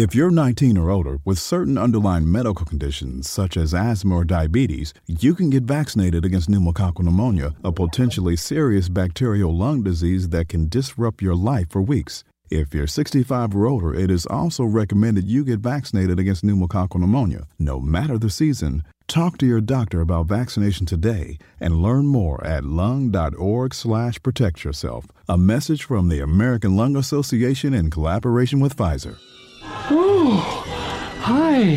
If 0.00 0.14
you're 0.14 0.30
19 0.30 0.78
or 0.78 0.88
older 0.88 1.18
with 1.26 1.38
certain 1.38 1.76
underlying 1.76 2.32
medical 2.32 2.64
conditions 2.64 3.28
such 3.28 3.58
as 3.58 3.74
asthma 3.74 4.14
or 4.14 4.24
diabetes, 4.24 4.94
you 5.06 5.34
can 5.34 5.50
get 5.50 5.64
vaccinated 5.64 6.24
against 6.24 6.48
pneumococcal 6.48 7.04
pneumonia, 7.04 7.54
a 7.62 7.70
potentially 7.70 8.34
serious 8.34 8.88
bacterial 8.88 9.54
lung 9.54 9.82
disease 9.82 10.30
that 10.30 10.48
can 10.48 10.70
disrupt 10.70 11.20
your 11.20 11.34
life 11.34 11.68
for 11.68 11.82
weeks. 11.82 12.24
If 12.50 12.72
you're 12.72 12.86
65 12.86 13.54
or 13.54 13.66
older, 13.66 13.92
it 13.92 14.10
is 14.10 14.24
also 14.24 14.64
recommended 14.64 15.28
you 15.28 15.44
get 15.44 15.60
vaccinated 15.60 16.18
against 16.18 16.46
pneumococcal 16.46 17.00
pneumonia, 17.00 17.46
no 17.58 17.78
matter 17.78 18.16
the 18.16 18.30
season. 18.30 18.84
Talk 19.06 19.36
to 19.36 19.46
your 19.46 19.60
doctor 19.60 20.00
about 20.00 20.28
vaccination 20.28 20.86
today 20.86 21.36
and 21.60 21.82
learn 21.82 22.06
more 22.06 22.42
at 22.42 22.64
lung.org/protect 22.64 24.64
yourself. 24.64 25.04
A 25.28 25.36
message 25.36 25.84
from 25.84 26.08
the 26.08 26.20
American 26.20 26.74
Lung 26.74 26.96
Association 26.96 27.74
in 27.74 27.90
collaboration 27.90 28.60
with 28.60 28.74
Pfizer. 28.74 29.18
Oh, 29.92 30.64
hi. 31.18 31.76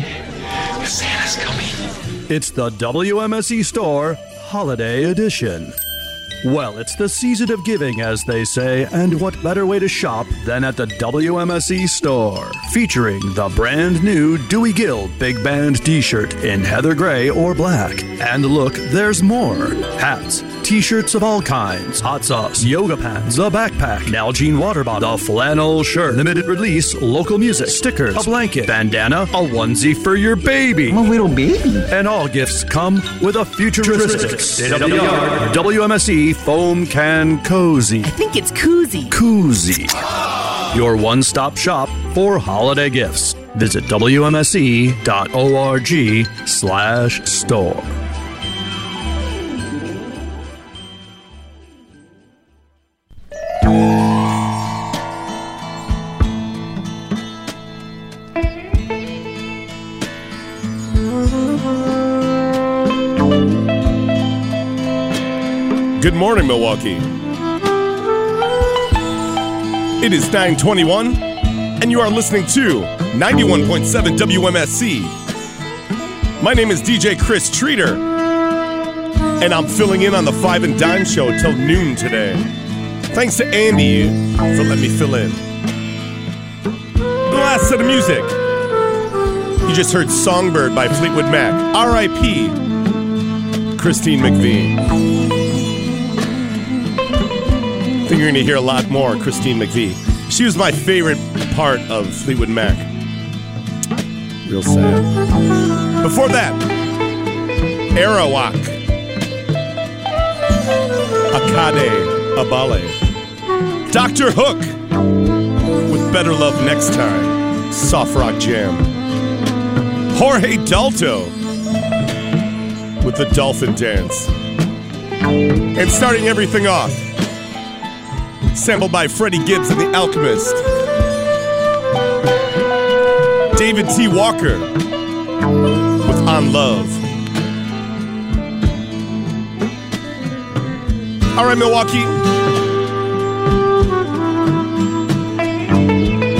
Santa's 0.84 1.36
coming. 1.42 2.30
It's 2.30 2.50
the 2.50 2.70
WMSE 2.70 3.64
Store 3.64 4.16
Holiday 4.42 5.04
Edition. 5.04 5.72
Well, 6.44 6.76
it's 6.78 6.94
the 6.94 7.08
season 7.08 7.50
of 7.50 7.64
giving, 7.64 8.02
as 8.02 8.22
they 8.24 8.44
say, 8.44 8.86
and 8.92 9.18
what 9.18 9.42
better 9.42 9.64
way 9.66 9.78
to 9.78 9.88
shop 9.88 10.26
than 10.44 10.62
at 10.62 10.76
the 10.76 10.86
WMSE 10.86 11.88
store? 11.88 12.52
Featuring 12.70 13.20
the 13.34 13.50
brand 13.56 14.04
new 14.04 14.36
Dewey 14.48 14.74
Gill 14.74 15.08
Big 15.18 15.42
Band 15.42 15.82
t 15.84 16.02
shirt 16.02 16.34
in 16.44 16.62
heather 16.62 16.94
gray 16.94 17.30
or 17.30 17.54
black. 17.54 18.04
And 18.04 18.44
look, 18.44 18.74
there's 18.74 19.22
more 19.22 19.68
hats, 19.98 20.42
t 20.64 20.80
shirts 20.80 21.14
of 21.14 21.22
all 21.22 21.42
kinds, 21.42 22.00
hot 22.00 22.24
sauce, 22.24 22.64
yoga 22.64 22.96
pants, 22.96 23.36
a 23.36 23.42
backpack, 23.50 23.98
Nalgene 24.04 24.58
water 24.58 24.82
bottle, 24.82 25.12
a 25.14 25.18
flannel 25.18 25.82
shirt, 25.82 26.14
limited 26.14 26.46
release, 26.46 26.94
local 26.94 27.36
music, 27.36 27.68
stickers, 27.68 28.16
a 28.16 28.20
blanket, 28.20 28.66
bandana, 28.66 29.22
a 29.24 29.26
onesie 29.26 29.94
for 29.94 30.16
your 30.16 30.36
baby. 30.36 30.90
My 30.90 31.06
little 31.06 31.28
baby. 31.28 31.84
And 31.90 32.08
all 32.08 32.26
gifts 32.28 32.64
come 32.64 33.02
with 33.20 33.36
a 33.36 33.44
futuristic, 33.44 34.40
state 34.40 34.72
of 34.72 34.80
the 34.80 34.98
art 34.98 35.54
WMSE 35.54 36.34
foam 36.34 36.86
can 36.86 37.44
cozy. 37.44 38.02
I 38.02 38.10
think 38.10 38.34
it's 38.34 38.50
koozie. 38.50 39.10
Koozie. 39.10 39.86
Your 40.74 40.96
one 40.96 41.22
stop 41.22 41.58
shop 41.58 41.90
for 42.14 42.38
holiday 42.38 42.88
gifts. 42.88 43.34
Visit 43.56 43.84
WMSE.org 43.84 45.06
slash 46.48 47.22
store. 47.24 48.03
Good 66.14 66.20
morning, 66.20 66.46
Milwaukee. 66.46 66.94
It 70.06 70.12
is 70.12 70.26
921, 70.26 71.16
and 71.16 71.90
you 71.90 71.98
are 72.00 72.08
listening 72.08 72.46
to 72.46 72.82
91.7 73.18 74.16
WMSE. 74.16 75.02
My 76.40 76.54
name 76.54 76.70
is 76.70 76.80
DJ 76.82 77.20
Chris 77.20 77.50
Treater, 77.50 77.96
and 79.42 79.52
I'm 79.52 79.66
filling 79.66 80.02
in 80.02 80.14
on 80.14 80.24
the 80.24 80.32
Five 80.32 80.62
and 80.62 80.78
Dime 80.78 81.04
Show 81.04 81.36
till 81.36 81.52
noon 81.52 81.96
today. 81.96 82.40
Thanks 83.06 83.36
to 83.38 83.46
Andy 83.46 84.06
for 84.36 84.62
letting 84.62 84.82
me 84.82 84.88
fill 84.88 85.16
in. 85.16 85.32
The 86.92 87.32
last 87.32 87.68
set 87.68 87.80
of 87.80 87.86
music. 87.88 88.22
You 89.68 89.74
just 89.74 89.92
heard 89.92 90.08
Songbird 90.12 90.76
by 90.76 90.86
Fleetwood 90.86 91.24
Mac. 91.24 91.52
R.I.P. 91.74 92.50
Christine 93.78 94.20
McVie. 94.20 95.33
Think 98.14 98.22
you're 98.22 98.30
going 98.30 98.44
to 98.44 98.48
hear 98.48 98.58
a 98.58 98.60
lot 98.60 98.88
more 98.90 99.16
Christine 99.16 99.58
McVie. 99.58 99.92
She 100.30 100.44
was 100.44 100.56
my 100.56 100.70
favorite 100.70 101.18
part 101.56 101.80
of 101.90 102.06
Fleetwood 102.06 102.48
Mac. 102.48 102.78
Real 104.48 104.62
sad. 104.62 106.00
Before 106.00 106.28
that, 106.28 106.54
Arawak, 107.90 108.54
Akade 111.32 111.90
Abale, 112.36 113.90
Dr. 113.90 114.30
Hook 114.30 114.58
with 115.90 116.12
Better 116.12 116.32
Love 116.32 116.64
Next 116.64 116.94
Time, 116.94 117.72
Soft 117.72 118.14
Rock 118.14 118.38
Jam, 118.38 118.76
Jorge 120.14 120.56
Dalto 120.58 121.24
with 123.04 123.16
the 123.16 123.28
Dolphin 123.32 123.74
Dance, 123.74 124.28
and 124.28 125.90
starting 125.90 126.28
everything 126.28 126.68
off 126.68 127.03
sampled 128.54 128.92
by 128.92 129.08
Freddie 129.08 129.44
Gibbs 129.44 129.70
and 129.70 129.80
the 129.80 129.92
Alchemist. 129.94 130.54
David 133.58 133.88
T. 133.90 134.08
Walker 134.08 134.58
with 134.58 136.28
On 136.28 136.52
Love. 136.52 136.90
All 141.36 141.44
right, 141.44 141.58
Milwaukee. 141.58 142.04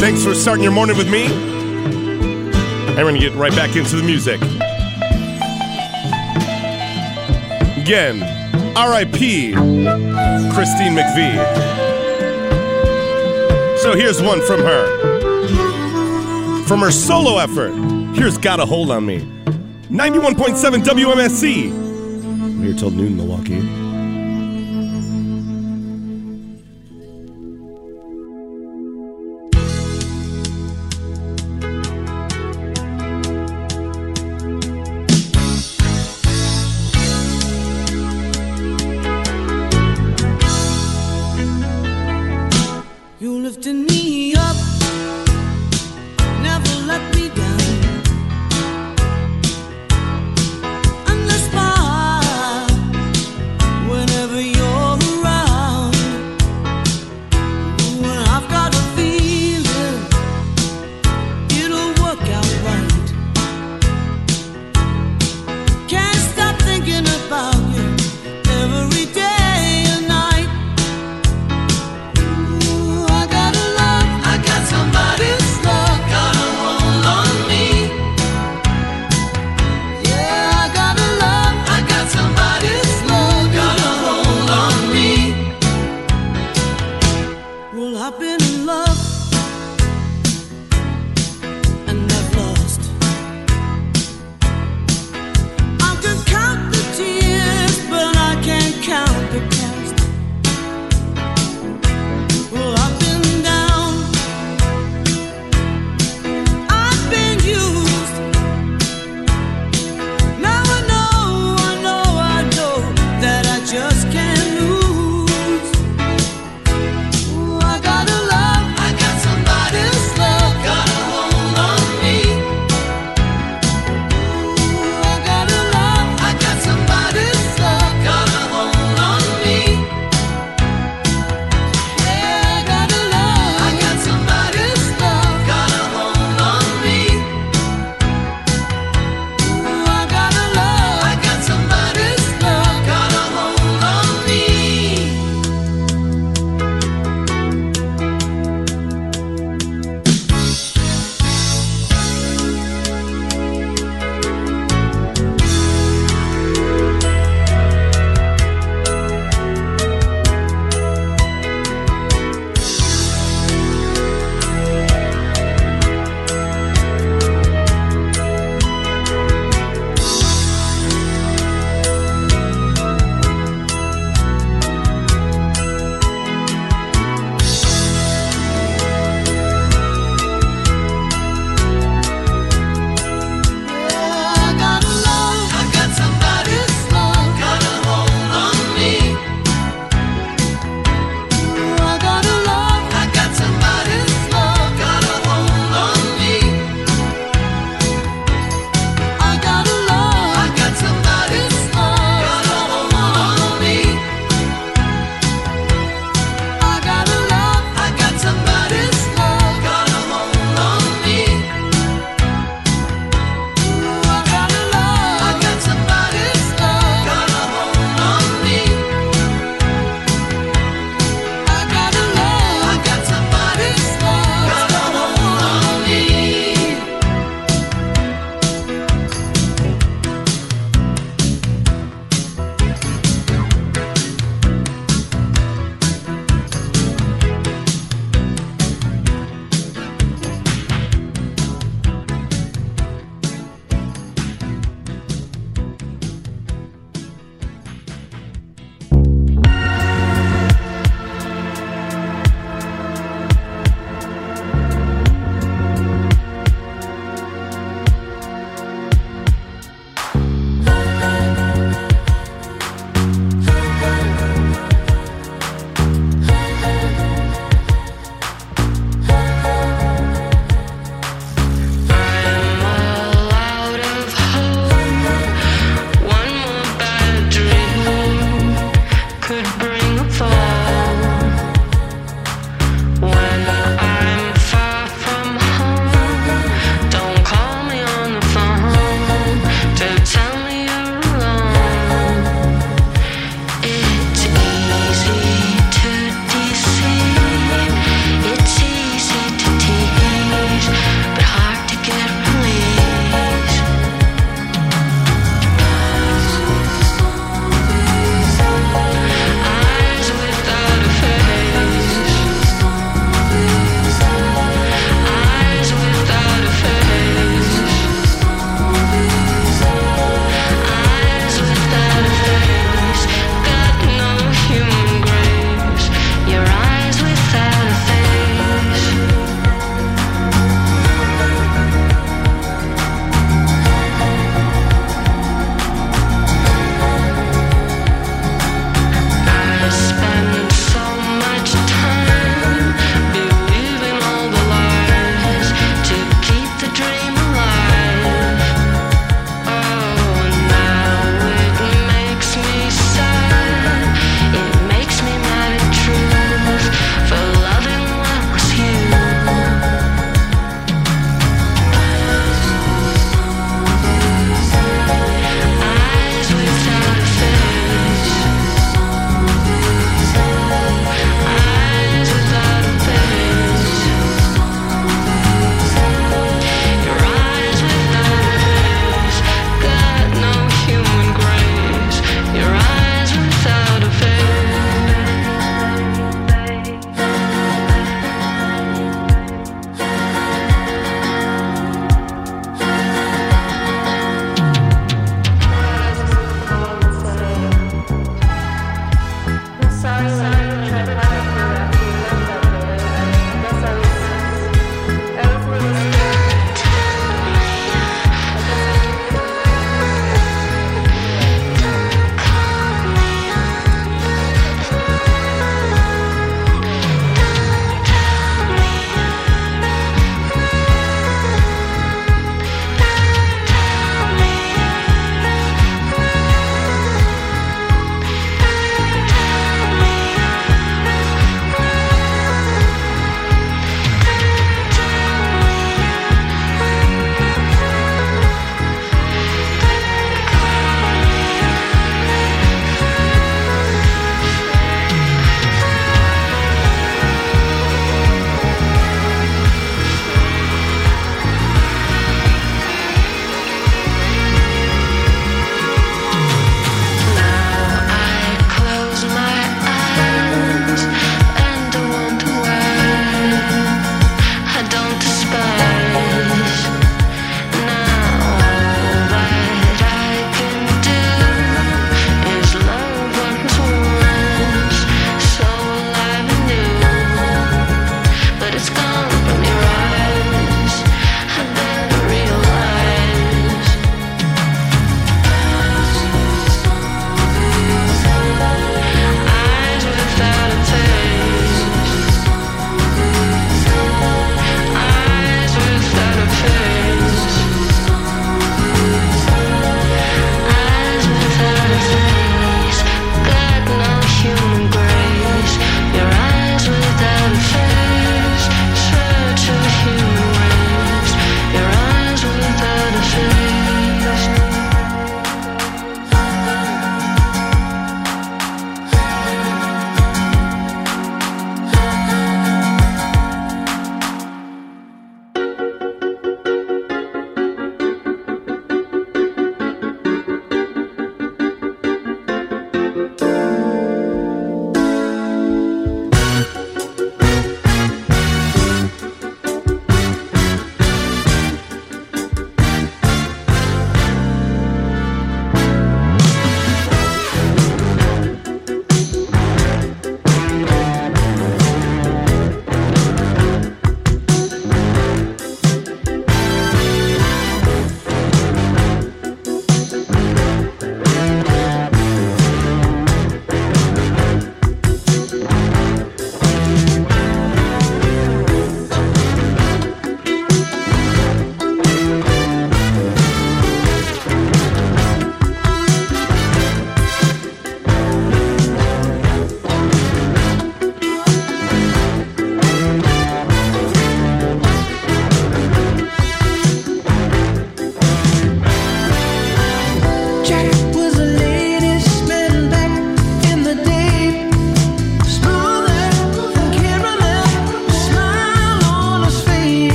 Thanks 0.00 0.22
for 0.24 0.34
starting 0.34 0.62
your 0.62 0.72
morning 0.72 0.96
with 0.96 1.10
me. 1.10 1.26
And 1.26 2.98
we're 2.98 3.04
going 3.04 3.14
to 3.14 3.20
get 3.20 3.34
right 3.34 3.52
back 3.52 3.74
into 3.74 3.96
the 3.96 4.02
music. 4.02 4.40
Again, 7.78 8.20
RIP 8.76 9.54
Christine 10.52 10.94
McVie. 10.94 11.81
So 13.82 13.96
here's 13.96 14.22
one 14.22 14.40
from 14.42 14.60
her. 14.60 14.86
From 16.66 16.78
her 16.80 16.92
solo 16.92 17.38
effort, 17.38 17.72
here's 18.14 18.38
Got 18.38 18.60
a 18.60 18.64
Hold 18.64 18.92
on 18.92 19.04
Me. 19.04 19.18
91.7 19.90 20.84
WMSE. 20.84 22.58
We're 22.58 22.64
here 22.66 22.74
till 22.74 22.92
noon, 22.92 23.16
Milwaukee. 23.16 23.81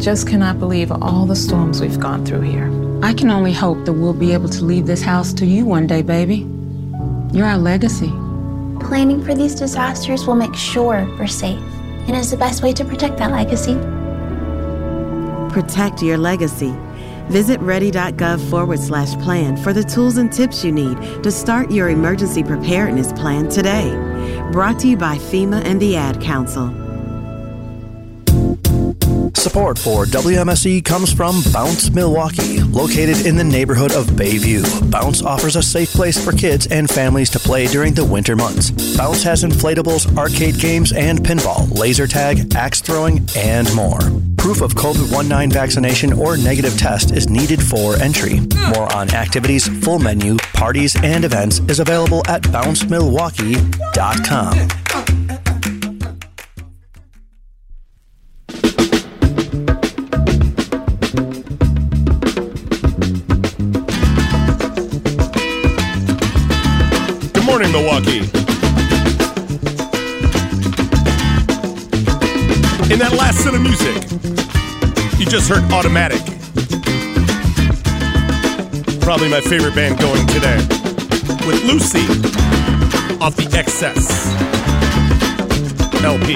Just 0.00 0.26
cannot 0.26 0.58
believe 0.58 0.90
all 0.90 1.26
the 1.26 1.36
storms 1.36 1.80
we've 1.80 2.00
gone 2.00 2.24
through 2.24 2.40
here. 2.40 2.68
I 3.04 3.12
can 3.12 3.30
only 3.30 3.52
hope 3.52 3.84
that 3.84 3.92
we'll 3.92 4.14
be 4.14 4.32
able 4.32 4.48
to 4.48 4.64
leave 4.64 4.86
this 4.86 5.02
house 5.02 5.32
to 5.34 5.46
you 5.46 5.66
one 5.66 5.86
day, 5.86 6.02
baby. 6.02 6.46
You're 7.32 7.46
our 7.46 7.58
legacy. 7.58 8.08
Planning 8.80 9.22
for 9.22 9.34
these 9.34 9.54
disasters 9.54 10.26
will 10.26 10.34
make 10.34 10.54
sure 10.54 11.06
we're 11.18 11.26
safe 11.26 11.62
and 12.08 12.16
is 12.16 12.30
the 12.30 12.36
best 12.36 12.62
way 12.62 12.72
to 12.72 12.84
protect 12.84 13.18
that 13.18 13.30
legacy. 13.30 13.74
Protect 15.52 16.02
your 16.02 16.16
legacy. 16.16 16.74
Visit 17.28 17.60
ready.gov 17.60 18.50
forward 18.50 18.80
slash 18.80 19.14
plan 19.22 19.56
for 19.56 19.72
the 19.72 19.84
tools 19.84 20.16
and 20.16 20.32
tips 20.32 20.64
you 20.64 20.72
need 20.72 20.96
to 21.22 21.30
start 21.30 21.70
your 21.70 21.90
emergency 21.90 22.42
preparedness 22.42 23.12
plan 23.12 23.48
today. 23.48 23.90
Brought 24.50 24.78
to 24.80 24.88
you 24.88 24.96
by 24.96 25.16
FEMA 25.16 25.62
and 25.64 25.80
the 25.80 25.96
Ad 25.96 26.20
Council. 26.20 26.89
Support 29.50 29.80
for 29.80 30.04
WMSE 30.04 30.84
comes 30.84 31.12
from 31.12 31.42
Bounce 31.52 31.90
Milwaukee, 31.90 32.60
located 32.60 33.26
in 33.26 33.34
the 33.34 33.42
neighborhood 33.42 33.90
of 33.90 34.06
Bayview. 34.06 34.62
Bounce 34.92 35.22
offers 35.22 35.56
a 35.56 35.62
safe 35.62 35.92
place 35.92 36.24
for 36.24 36.30
kids 36.30 36.68
and 36.68 36.88
families 36.88 37.30
to 37.30 37.40
play 37.40 37.66
during 37.66 37.92
the 37.92 38.04
winter 38.04 38.36
months. 38.36 38.70
Bounce 38.96 39.24
has 39.24 39.42
inflatables, 39.42 40.16
arcade 40.16 40.60
games, 40.60 40.92
and 40.92 41.18
pinball, 41.18 41.68
laser 41.76 42.06
tag, 42.06 42.54
axe 42.54 42.80
throwing, 42.80 43.28
and 43.36 43.74
more. 43.74 43.98
Proof 44.38 44.60
of 44.60 44.76
COVID 44.76 45.28
19 45.28 45.50
vaccination 45.50 46.12
or 46.12 46.36
negative 46.36 46.78
test 46.78 47.10
is 47.10 47.28
needed 47.28 47.60
for 47.60 47.96
entry. 47.96 48.38
More 48.76 48.94
on 48.94 49.10
activities, 49.10 49.66
full 49.84 49.98
menu, 49.98 50.36
parties, 50.54 50.94
and 51.02 51.24
events 51.24 51.58
is 51.66 51.80
available 51.80 52.22
at 52.28 52.42
bouncemilwaukee.com. 52.42 54.79
heard 75.50 75.72
Automatic. 75.72 76.20
Probably 79.00 79.28
my 79.28 79.40
favorite 79.40 79.74
band 79.74 79.98
going 79.98 80.24
today. 80.28 80.58
With 81.44 81.64
Lucy 81.64 82.06
off 83.20 83.34
the 83.34 83.50
Excess 83.52 84.30
LP. 86.04 86.34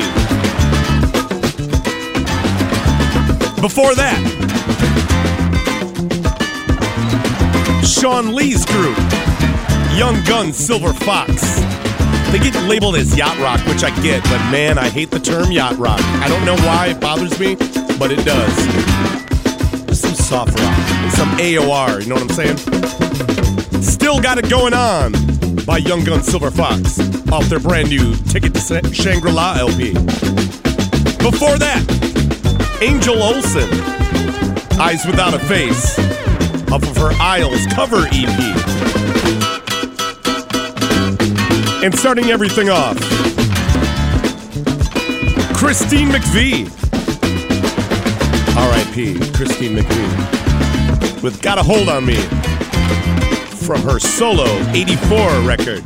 Before 3.61 3.95
that, 3.95 4.19
Shawn 7.87 8.35
Lee's 8.35 8.67
group, 8.67 8.99
Young 9.97 10.25
Guns 10.25 10.57
Silver 10.57 10.93
Fox. 10.93 11.61
They 12.33 12.41
get 12.41 12.61
labeled 12.65 12.97
as 12.97 13.17
yacht 13.17 13.39
rock, 13.39 13.65
which 13.69 13.85
I 13.85 13.91
get, 14.03 14.25
but 14.25 14.39
man, 14.51 14.77
I 14.77 14.89
hate 14.89 15.13
the 15.13 15.21
term 15.21 15.53
yacht 15.53 15.77
rock. 15.79 16.01
I 16.03 16.27
don't 16.27 16.45
know 16.45 16.57
why 16.67 16.89
it 16.89 17.01
bothers 17.01 17.39
me, 17.39 17.55
but 17.97 18.11
it 18.11 18.25
does. 18.25 18.94
Soft 20.35 20.59
rock, 20.59 21.13
some 21.13 21.29
AOR, 21.39 22.03
you 22.03 22.09
know 22.09 22.17
what 22.17 22.25
I'm 22.25 22.29
saying? 22.31 22.57
Still 23.81 24.21
Got 24.21 24.39
It 24.39 24.51
Going 24.51 24.75
On 24.75 25.13
by 25.65 25.77
Young 25.77 26.03
Gun 26.03 26.25
Silver 26.25 26.51
Fox 26.51 26.99
off 27.31 27.49
their 27.49 27.61
brand 27.61 27.89
new 27.89 28.17
Ticket 28.31 28.53
to 28.53 28.93
Shangri 28.93 29.31
La 29.31 29.55
LP. 29.57 29.93
Before 31.23 31.57
that, 31.57 31.85
Angel 32.83 33.23
Olsen, 33.23 33.71
Eyes 34.81 35.07
Without 35.07 35.35
a 35.35 35.39
Face, 35.39 36.01
off 36.69 36.83
of 36.83 36.97
her 36.97 37.13
Aisles 37.21 37.65
cover 37.67 38.05
EP. 38.11 38.41
And 41.85 41.97
starting 41.97 42.33
everything 42.33 42.71
off, 42.71 42.99
Christine 45.55 46.09
McVie. 46.09 46.84
R.I.P. 48.85 49.19
Christine 49.33 49.77
McVie. 49.77 51.23
With 51.23 51.41
Got 51.43 51.59
a 51.59 51.63
Hold 51.63 51.89
on 51.89 52.05
Me 52.05 52.17
from 53.67 53.81
her 53.83 53.99
solo 53.99 54.47
84 54.73 55.41
record. 55.43 55.83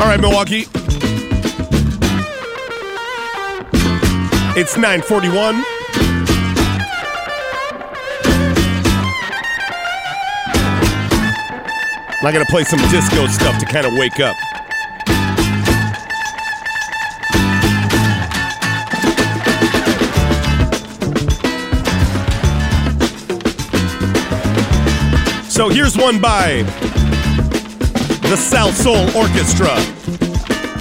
All 0.00 0.08
right, 0.08 0.20
Milwaukee. 0.20 0.66
It's 4.58 4.76
941. 4.76 5.54
And 12.18 12.28
I 12.28 12.32
gotta 12.32 12.44
play 12.46 12.64
some 12.64 12.78
disco 12.90 13.26
stuff 13.26 13.58
to 13.58 13.66
kind 13.66 13.86
of 13.86 13.94
wake 13.94 14.20
up. 14.20 14.36
So 25.62 25.68
here's 25.68 25.96
one 25.96 26.20
by 26.20 26.64
the 28.22 28.34
Salsoul 28.34 29.14
Orchestra. 29.14 29.80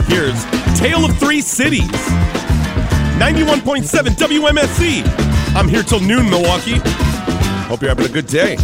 Here's 0.07 0.43
Tale 0.79 1.05
of 1.05 1.15
Three 1.19 1.39
Cities. 1.39 1.87
91.7 3.19 3.83
WMSE. 4.15 5.55
I'm 5.55 5.67
here 5.67 5.83
till 5.83 5.99
noon, 5.99 6.31
Milwaukee. 6.31 6.79
Hope 7.67 7.83
you're 7.83 7.89
having 7.89 8.07
a 8.07 8.09
good 8.09 8.25
day. 8.25 8.57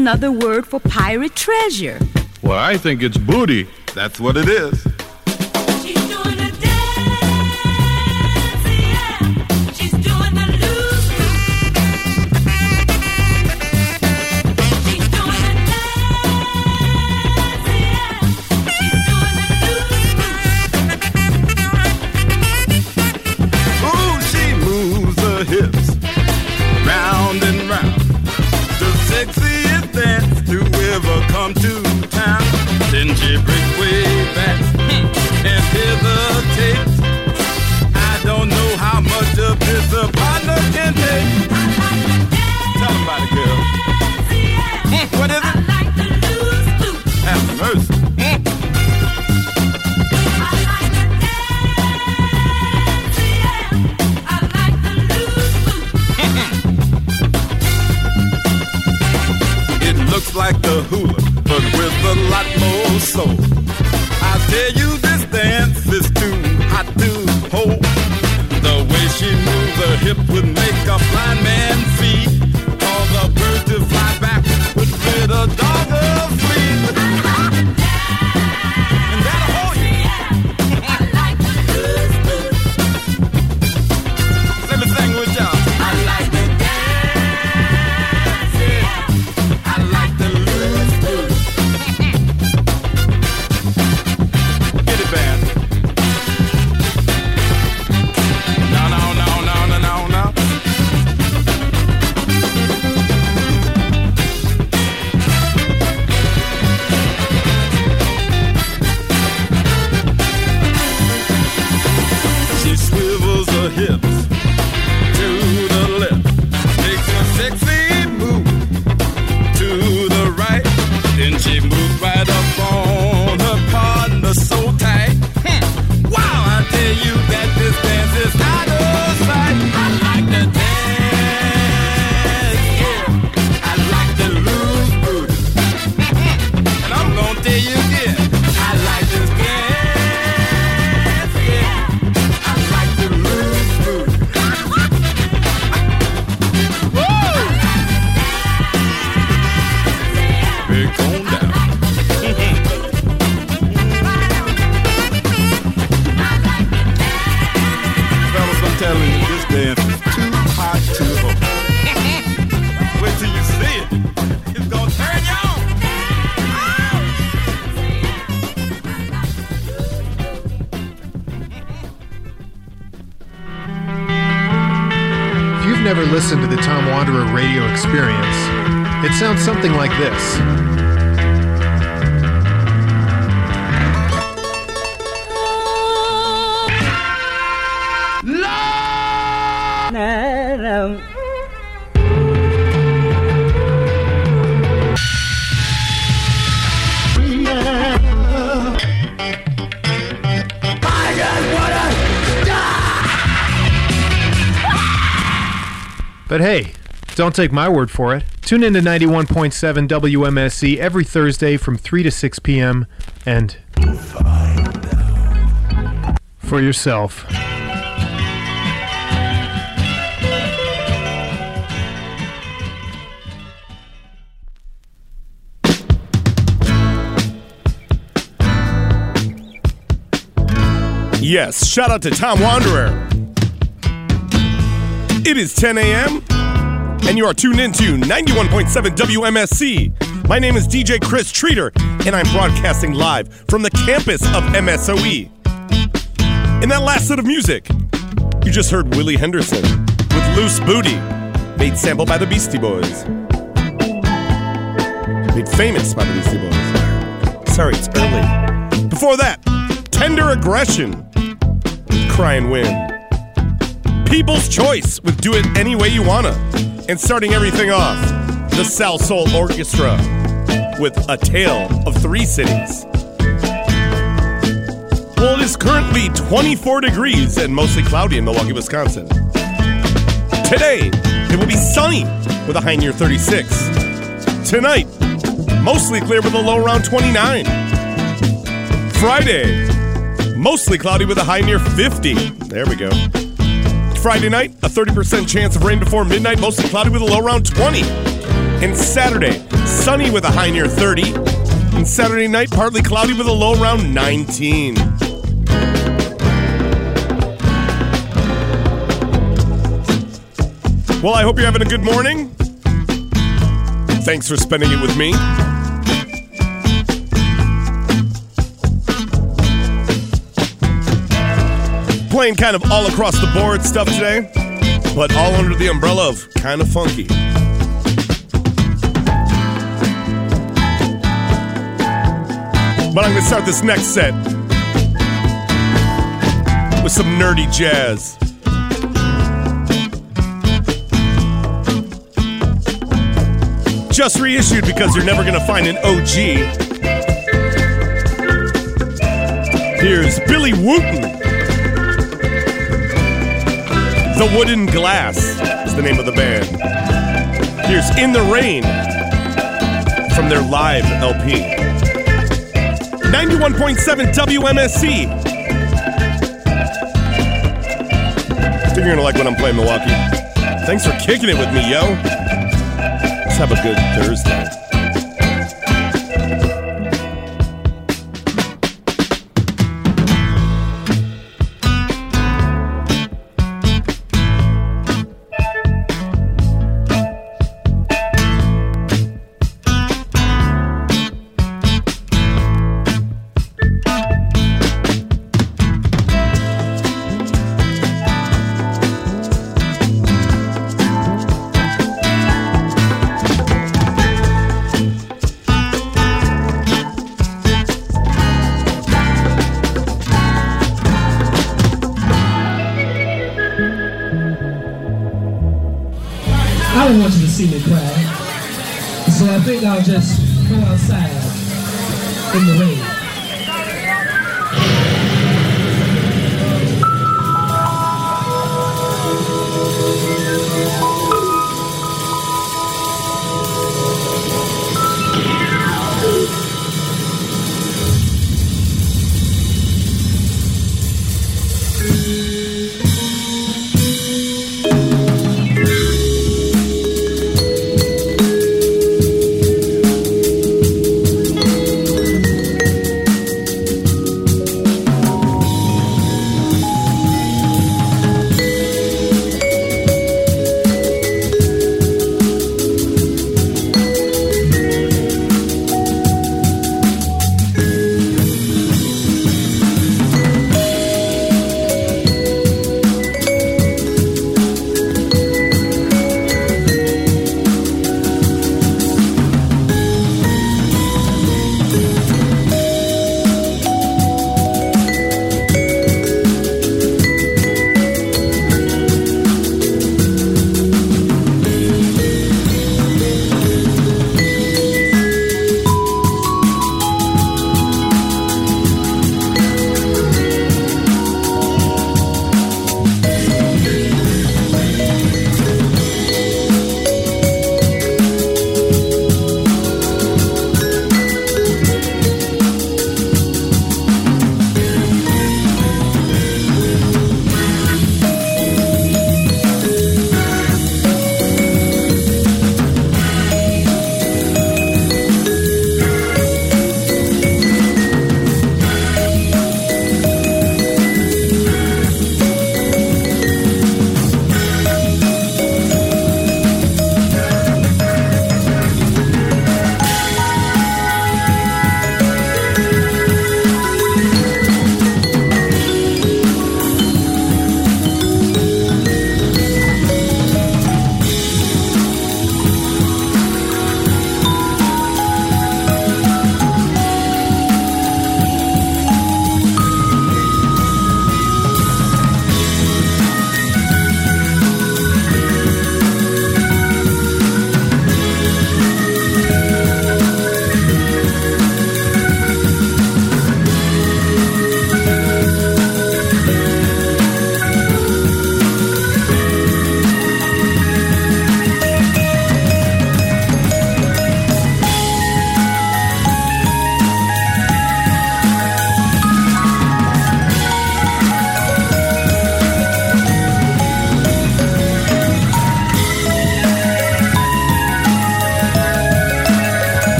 Another 0.00 0.32
word 0.32 0.66
for 0.66 0.80
pirate 0.80 1.36
treasure? 1.36 1.98
Well, 2.42 2.58
I 2.58 2.78
think 2.78 3.02
it's 3.02 3.18
booty. 3.18 3.68
That's 3.94 4.18
what 4.18 4.38
it 4.38 4.48
is. 4.48 4.89
Don't 207.30 207.44
take 207.44 207.52
my 207.52 207.68
word 207.68 207.92
for 207.92 208.12
it. 208.12 208.24
Tune 208.40 208.64
in 208.64 208.72
to 208.72 208.80
91.7 208.80 209.86
WMSE 209.86 210.78
every 210.78 211.04
Thursday 211.04 211.56
from 211.56 211.78
3 211.78 212.02
to 212.02 212.10
6 212.10 212.38
p.m. 212.40 212.86
and 213.24 213.56
for 216.38 216.60
yourself. 216.60 217.24
Yes, 231.20 231.64
shout 231.68 231.92
out 231.92 232.02
to 232.02 232.10
Tom 232.10 232.40
Wanderer. 232.40 233.08
It 235.24 235.36
is 235.36 235.54
10 235.54 235.78
a.m., 235.78 236.24
and 237.08 237.18
you 237.18 237.24
are 237.24 237.34
tuned 237.34 237.60
into 237.60 237.96
91.7 237.96 238.68
WMSE. 238.96 240.28
My 240.28 240.38
name 240.38 240.56
is 240.56 240.66
DJ 240.66 241.00
Chris 241.00 241.32
Treater, 241.32 241.70
and 242.06 242.14
I'm 242.14 242.26
broadcasting 242.32 242.94
live 242.94 243.28
from 243.48 243.62
the 243.62 243.70
campus 243.70 244.22
of 244.34 244.42
MSOE. 244.54 245.30
In 246.62 246.68
that 246.68 246.82
last 246.82 247.08
set 247.08 247.18
of 247.18 247.24
music, 247.24 247.68
you 248.44 248.52
just 248.52 248.70
heard 248.70 248.94
Willie 248.94 249.16
Henderson 249.16 249.62
with 249.62 250.36
Loose 250.36 250.60
Booty, 250.60 250.96
made 251.58 251.76
sample 251.76 252.06
by 252.06 252.18
the 252.18 252.26
Beastie 252.26 252.58
Boys. 252.58 253.04
Made 255.34 255.48
famous 255.48 255.94
by 255.94 256.04
the 256.04 256.12
Beastie 256.12 256.38
Boys. 256.38 257.54
Sorry, 257.54 257.74
it's 257.74 257.88
early. 257.96 258.88
Before 258.88 259.16
that, 259.16 259.42
Tender 259.90 260.30
Aggression, 260.30 261.06
Cryin' 262.10 262.50
Wind. 262.50 262.90
People's 264.06 264.48
Choice 264.48 265.00
with 265.02 265.20
Do 265.20 265.34
It 265.34 265.46
Any 265.56 265.76
Way 265.76 265.88
You 265.88 266.02
Wanna. 266.02 266.32
And 266.90 266.98
starting 266.98 267.34
everything 267.34 267.70
off, 267.70 267.96
the 268.50 268.64
Salsoul 268.64 269.32
Orchestra 269.32 269.96
with 270.80 271.08
A 271.08 271.16
Tale 271.16 271.68
of 271.86 271.94
Three 272.02 272.24
Cities. 272.24 272.84
Well, 275.16 275.38
it 275.38 275.40
is 275.40 275.56
currently 275.56 276.08
24 276.08 276.80
degrees 276.80 277.38
and 277.38 277.54
mostly 277.54 277.84
cloudy 277.84 278.18
in 278.18 278.24
Milwaukee, 278.24 278.52
Wisconsin. 278.52 279.08
Today, 280.48 280.90
it 280.92 281.38
will 281.38 281.46
be 281.46 281.54
sunny 281.54 282.02
with 282.48 282.56
a 282.56 282.60
high 282.60 282.74
near 282.74 282.92
36. 282.92 284.50
Tonight, 284.50 284.88
mostly 285.62 286.00
clear 286.00 286.20
with 286.22 286.34
a 286.34 286.42
low 286.42 286.58
around 286.58 286.82
29. 286.82 287.44
Friday, 288.94 290.34
mostly 290.36 290.76
cloudy 290.76 291.04
with 291.04 291.18
a 291.18 291.24
high 291.24 291.40
near 291.40 291.60
50. 291.60 292.14
There 292.48 292.66
we 292.66 292.74
go. 292.74 292.90
Friday 294.02 294.30
night, 294.30 294.52
a 294.62 294.68
30% 294.68 295.28
chance 295.28 295.56
of 295.56 295.62
rain 295.62 295.78
before 295.78 296.06
midnight, 296.06 296.40
mostly 296.40 296.66
cloudy 296.70 296.88
with 296.88 297.02
a 297.02 297.04
low 297.04 297.18
around 297.18 297.44
20. 297.44 297.82
And 297.82 298.74
Saturday, 298.74 299.46
sunny 299.66 300.10
with 300.10 300.24
a 300.24 300.30
high 300.30 300.48
near 300.48 300.66
30. 300.66 301.12
And 301.76 301.86
Saturday 301.86 302.26
night, 302.26 302.50
partly 302.50 302.80
cloudy 302.80 303.12
with 303.12 303.26
a 303.26 303.32
low 303.32 303.60
around 303.60 303.92
19. 303.92 304.74
Well, 311.02 311.14
I 311.14 311.22
hope 311.22 311.36
you're 311.36 311.44
having 311.44 311.62
a 311.62 311.66
good 311.66 311.82
morning. 311.82 312.30
Thanks 314.02 314.26
for 314.26 314.38
spending 314.38 314.72
it 314.72 314.80
with 314.80 314.96
me. 314.96 315.12
Playing 322.20 322.34
kind 322.34 322.54
of 322.54 322.70
all 322.70 322.86
across 322.86 323.18
the 323.18 323.26
board 323.28 323.62
stuff 323.62 323.88
today, 323.88 324.30
but 324.94 325.10
all 325.16 325.34
under 325.36 325.54
the 325.54 325.68
umbrella 325.68 326.10
of 326.10 326.22
kind 326.34 326.60
of 326.60 326.68
funky. 326.68 327.04
But 332.94 333.06
I'm 333.06 333.12
going 333.12 333.14
to 333.14 333.22
start 333.22 333.46
this 333.46 333.62
next 333.62 333.94
set 333.94 334.12
with 336.82 336.92
some 336.92 337.06
nerdy 337.18 337.50
jazz. 337.50 338.18
Just 343.90 344.20
reissued 344.20 344.66
because 344.66 344.94
you're 344.94 345.06
never 345.06 345.22
going 345.22 345.40
to 345.40 345.46
find 345.46 345.66
an 345.66 345.78
OG. 345.78 346.10
Here's 349.80 350.20
Billy 350.28 350.52
Wooten. 350.52 351.19
The 354.20 354.36
Wooden 354.36 354.66
Glass 354.66 355.16
is 355.66 355.74
the 355.74 355.80
name 355.80 355.98
of 355.98 356.04
the 356.04 356.12
band. 356.12 356.44
Here's 357.66 357.88
In 357.96 358.12
the 358.12 358.20
Rain 358.30 358.62
from 360.14 360.28
their 360.28 360.42
live 360.42 360.84
LP. 361.00 361.40
91.7 363.10 364.12
WMSE. 364.12 365.06
I 368.44 368.68
think 368.68 368.76
you're 368.76 368.88
gonna 368.88 369.00
like 369.00 369.14
when 369.14 369.26
I'm 369.26 369.36
playing 369.36 369.56
Milwaukee. 369.56 369.88
Thanks 370.66 370.84
for 370.84 370.92
kicking 370.98 371.30
it 371.30 371.38
with 371.38 371.54
me, 371.54 371.70
yo. 371.70 371.80
Let's 373.24 373.38
have 373.38 373.52
a 373.52 373.62
good 373.62 373.78
Thursday. 373.96 374.59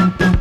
Hi, 0.00 0.39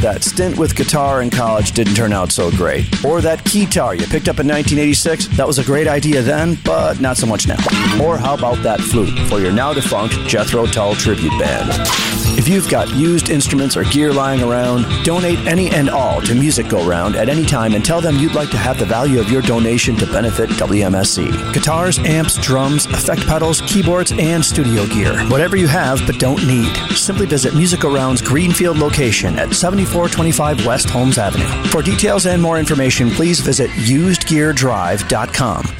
that 0.00 0.24
stint 0.24 0.58
with 0.58 0.74
guitar 0.74 1.22
in 1.22 1.30
college 1.30 1.72
didn't 1.72 1.94
turn 1.94 2.12
out 2.12 2.32
so 2.32 2.50
great. 2.50 2.86
Or 3.04 3.20
that 3.20 3.40
keytar 3.44 3.98
you 3.98 4.06
picked 4.06 4.28
up 4.28 4.40
in 4.40 4.48
1986, 4.48 5.36
that 5.36 5.46
was 5.46 5.58
a 5.58 5.64
great 5.64 5.86
idea 5.86 6.22
then, 6.22 6.58
but 6.64 7.00
not 7.00 7.16
so 7.16 7.26
much 7.26 7.46
now. 7.46 7.58
Or 8.02 8.16
how 8.16 8.34
about 8.34 8.62
that 8.62 8.80
flute 8.80 9.16
for 9.28 9.40
your 9.40 9.52
now 9.52 9.72
defunct 9.72 10.14
Jethro 10.26 10.66
Tull 10.66 10.94
tribute 10.94 11.38
band? 11.38 12.19
If 12.40 12.48
you've 12.48 12.70
got 12.70 12.88
used 12.94 13.28
instruments 13.28 13.76
or 13.76 13.84
gear 13.84 14.14
lying 14.14 14.42
around, 14.42 14.86
donate 15.04 15.38
any 15.40 15.68
and 15.68 15.90
all 15.90 16.22
to 16.22 16.34
Music 16.34 16.70
Go 16.70 16.82
Round 16.82 17.14
at 17.14 17.28
any 17.28 17.44
time 17.44 17.74
and 17.74 17.84
tell 17.84 18.00
them 18.00 18.16
you'd 18.16 18.34
like 18.34 18.48
to 18.48 18.56
have 18.56 18.78
the 18.78 18.86
value 18.86 19.20
of 19.20 19.28
your 19.28 19.42
donation 19.42 19.94
to 19.96 20.06
benefit 20.06 20.48
WMSE. 20.48 21.52
Guitars, 21.52 21.98
amps, 21.98 22.38
drums, 22.38 22.86
effect 22.86 23.26
pedals, 23.26 23.60
keyboards, 23.66 24.12
and 24.12 24.42
studio 24.42 24.86
gear. 24.86 25.18
Whatever 25.28 25.56
you 25.56 25.68
have 25.68 26.00
but 26.06 26.18
don't 26.18 26.46
need. 26.46 26.74
Simply 26.96 27.26
visit 27.26 27.54
Music 27.54 27.80
Go 27.80 27.92
Round's 27.92 28.22
Greenfield 28.22 28.78
location 28.78 29.38
at 29.38 29.52
7425 29.52 30.64
West 30.64 30.88
Holmes 30.88 31.18
Avenue. 31.18 31.44
For 31.68 31.82
details 31.82 32.24
and 32.24 32.40
more 32.40 32.58
information, 32.58 33.10
please 33.10 33.40
visit 33.40 33.68
usedgeardrive.com. 33.72 35.79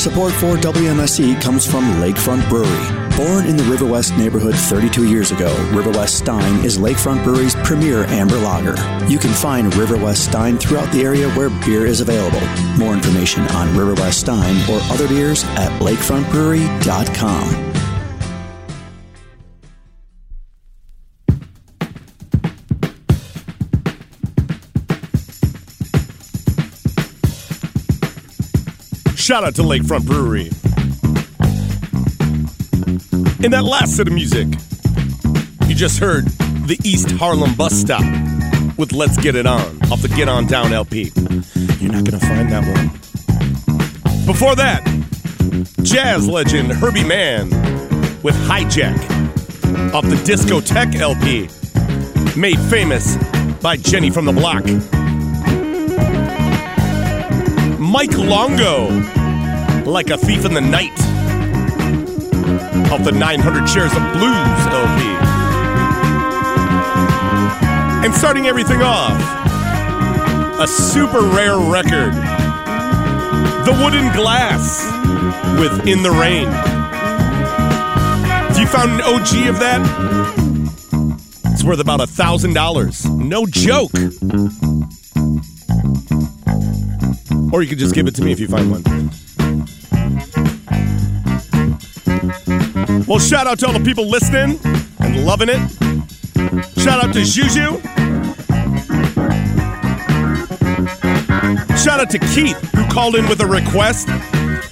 Support 0.00 0.32
for 0.32 0.56
WMSE 0.56 1.42
comes 1.42 1.66
from 1.66 1.84
Lakefront 2.00 2.48
Brewery. 2.48 3.10
Born 3.18 3.44
in 3.44 3.58
the 3.58 3.64
River 3.64 3.84
West 3.84 4.16
neighborhood 4.16 4.54
32 4.54 5.04
years 5.06 5.30
ago, 5.30 5.54
River 5.74 5.90
West 5.90 6.16
Stein 6.16 6.64
is 6.64 6.78
Lakefront 6.78 7.22
Brewery's 7.22 7.54
premier 7.56 8.06
amber 8.06 8.38
lager. 8.38 8.76
You 9.08 9.18
can 9.18 9.34
find 9.34 9.74
River 9.74 9.98
West 9.98 10.24
Stein 10.24 10.56
throughout 10.56 10.90
the 10.90 11.02
area 11.02 11.28
where 11.32 11.50
beer 11.50 11.84
is 11.84 12.00
available. 12.00 12.40
More 12.78 12.94
information 12.94 13.42
on 13.48 13.76
River 13.76 13.92
West 13.92 14.20
Stein 14.20 14.56
or 14.70 14.80
other 14.84 15.06
beers 15.06 15.44
at 15.44 15.70
lakefrontbrewery.com. 15.82 17.59
Shout 29.30 29.44
out 29.44 29.54
to 29.54 29.62
Lakefront 29.62 30.06
Brewery. 30.06 30.48
In 33.44 33.52
that 33.52 33.62
last 33.62 33.96
set 33.96 34.08
of 34.08 34.12
music, 34.12 34.48
you 35.68 35.76
just 35.76 36.00
heard 36.00 36.24
the 36.66 36.76
East 36.82 37.12
Harlem 37.12 37.54
Bus 37.54 37.72
Stop 37.72 38.02
with 38.76 38.90
Let's 38.92 39.16
Get 39.16 39.36
It 39.36 39.46
On 39.46 39.60
off 39.92 40.02
the 40.02 40.08
Get 40.08 40.28
On 40.28 40.48
Down 40.48 40.72
LP. 40.72 41.12
You're 41.78 41.92
not 41.92 42.04
going 42.04 42.18
to 42.18 42.26
find 42.26 42.50
that 42.50 42.66
one. 42.76 44.26
Before 44.26 44.56
that, 44.56 44.82
jazz 45.84 46.26
legend 46.26 46.72
Herbie 46.72 47.04
Mann 47.04 47.50
with 48.24 48.34
Hijack 48.48 48.98
off 49.94 50.02
the 50.06 50.16
Discotheque 50.24 50.96
LP, 50.96 51.42
made 52.36 52.58
famous 52.68 53.16
by 53.62 53.76
Jenny 53.76 54.10
from 54.10 54.24
the 54.24 54.32
Block. 54.32 54.64
Mike 57.78 58.18
Longo, 58.18 59.19
like 59.90 60.10
a 60.10 60.16
thief 60.16 60.44
in 60.44 60.54
the 60.54 60.60
night, 60.60 60.92
off 62.92 63.02
the 63.02 63.10
900 63.12 63.68
Shares 63.68 63.90
of 63.92 64.02
Blues 64.12 64.66
LP. 64.70 65.02
And 68.04 68.14
starting 68.14 68.46
everything 68.46 68.82
off, 68.82 69.20
a 70.60 70.66
super 70.68 71.20
rare 71.20 71.58
record, 71.58 72.14
The 73.64 73.72
Wooden 73.82 74.12
Glass 74.12 74.84
with 75.58 75.86
In 75.88 76.02
the 76.02 76.10
Rain. 76.10 76.48
If 78.50 78.58
you 78.58 78.66
found 78.66 78.92
an 78.92 79.00
OG 79.00 79.48
of 79.48 79.58
that, 79.58 79.80
it's 81.46 81.64
worth 81.64 81.80
about 81.80 82.00
a 82.00 82.06
thousand 82.06 82.54
dollars. 82.54 83.04
No 83.06 83.44
joke. 83.44 83.92
Or 87.52 87.62
you 87.62 87.68
could 87.68 87.78
just 87.78 87.94
give 87.94 88.06
it 88.06 88.14
to 88.14 88.22
me 88.22 88.30
if 88.30 88.38
you 88.38 88.46
find 88.46 88.70
one. 88.70 89.10
Well, 93.10 93.18
shout 93.18 93.48
out 93.48 93.58
to 93.58 93.66
all 93.66 93.72
the 93.72 93.84
people 93.84 94.06
listening 94.06 94.60
and 95.00 95.26
loving 95.26 95.48
it. 95.48 95.58
Shout 96.78 97.04
out 97.04 97.12
to 97.12 97.24
Juju. 97.24 97.80
Shout 101.76 101.98
out 101.98 102.08
to 102.10 102.20
Keith, 102.32 102.56
who 102.72 102.86
called 102.86 103.16
in 103.16 103.28
with 103.28 103.40
a 103.40 103.46
request. 103.48 104.08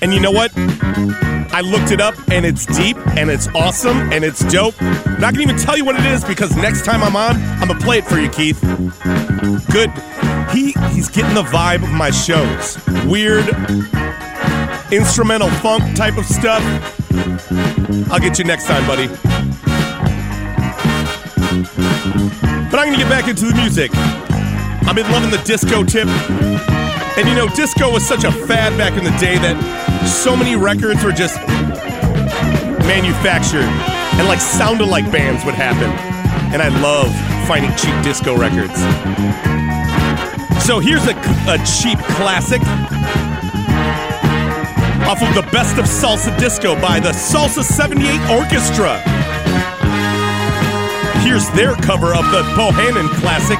And 0.02 0.14
you 0.14 0.20
know 0.20 0.30
what? 0.30 0.52
I 0.56 1.62
looked 1.62 1.90
it 1.90 2.00
up 2.00 2.14
and 2.30 2.46
it's 2.46 2.64
deep 2.64 2.96
and 3.16 3.28
it's 3.28 3.48
awesome 3.56 4.12
and 4.12 4.24
it's 4.24 4.44
dope. 4.52 4.80
Not 4.80 5.34
gonna 5.34 5.40
even 5.40 5.56
tell 5.56 5.76
you 5.76 5.84
what 5.84 5.96
it 5.98 6.06
is 6.06 6.24
because 6.24 6.54
next 6.54 6.84
time 6.84 7.02
I'm 7.02 7.16
on, 7.16 7.34
I'm 7.60 7.66
gonna 7.66 7.80
play 7.80 7.98
it 7.98 8.04
for 8.04 8.20
you, 8.20 8.28
Keith. 8.28 8.60
Good. 9.72 9.90
He 10.52 10.74
he's 10.94 11.08
getting 11.08 11.34
the 11.34 11.42
vibe 11.42 11.82
of 11.82 11.90
my 11.90 12.12
shows. 12.12 12.78
Weird 13.04 13.48
instrumental 14.92 15.50
funk 15.50 15.96
type 15.96 16.16
of 16.16 16.24
stuff. 16.24 16.62
I'll 18.10 18.20
get 18.20 18.38
you 18.38 18.44
next 18.44 18.66
time, 18.66 18.86
buddy. 18.86 19.08
But 22.70 22.80
I'm 22.80 22.86
gonna 22.86 22.98
get 22.98 23.08
back 23.08 23.28
into 23.28 23.46
the 23.46 23.54
music. 23.54 23.90
I've 23.94 24.94
been 24.94 25.10
loving 25.10 25.30
the 25.30 25.42
disco 25.44 25.82
tip. 25.84 26.06
And 27.16 27.26
you 27.26 27.34
know, 27.34 27.48
disco 27.48 27.90
was 27.90 28.06
such 28.06 28.24
a 28.24 28.32
fad 28.32 28.76
back 28.76 28.92
in 28.98 29.04
the 29.04 29.16
day 29.18 29.38
that 29.38 29.56
so 30.06 30.36
many 30.36 30.54
records 30.54 31.02
were 31.02 31.12
just 31.12 31.36
manufactured 32.86 33.64
and 34.18 34.28
like 34.28 34.40
sounded 34.40 34.86
like 34.86 35.10
bands 35.10 35.44
would 35.46 35.54
happen. 35.54 35.90
And 36.52 36.60
I 36.60 36.68
love 36.80 37.08
finding 37.48 37.74
cheap 37.76 37.94
disco 38.04 38.36
records. 38.36 38.76
So 40.64 40.78
here's 40.78 41.06
a, 41.06 41.16
a 41.48 41.56
cheap 41.64 41.98
classic 42.20 42.60
off 45.08 45.22
of 45.22 45.34
the 45.34 45.50
Best 45.50 45.78
of 45.78 45.86
Salsa 45.86 46.38
Disco 46.38 46.78
by 46.82 47.00
the 47.00 47.08
Salsa 47.12 47.64
78 47.64 48.20
Orchestra. 48.30 49.00
Here's 51.22 51.48
their 51.52 51.74
cover 51.76 52.08
of 52.08 52.30
the 52.30 52.42
Bohannon 52.54 53.08
classic, 53.14 53.58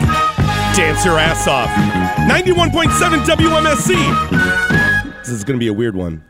Dance 0.76 1.06
Your 1.06 1.18
Ass 1.18 1.48
Off. 1.48 1.70
91.7 2.28 3.24
WMSE. 3.24 5.20
This 5.20 5.30
is 5.30 5.42
going 5.42 5.58
to 5.58 5.62
be 5.62 5.68
a 5.68 5.72
weird 5.72 5.96
one. 5.96 6.22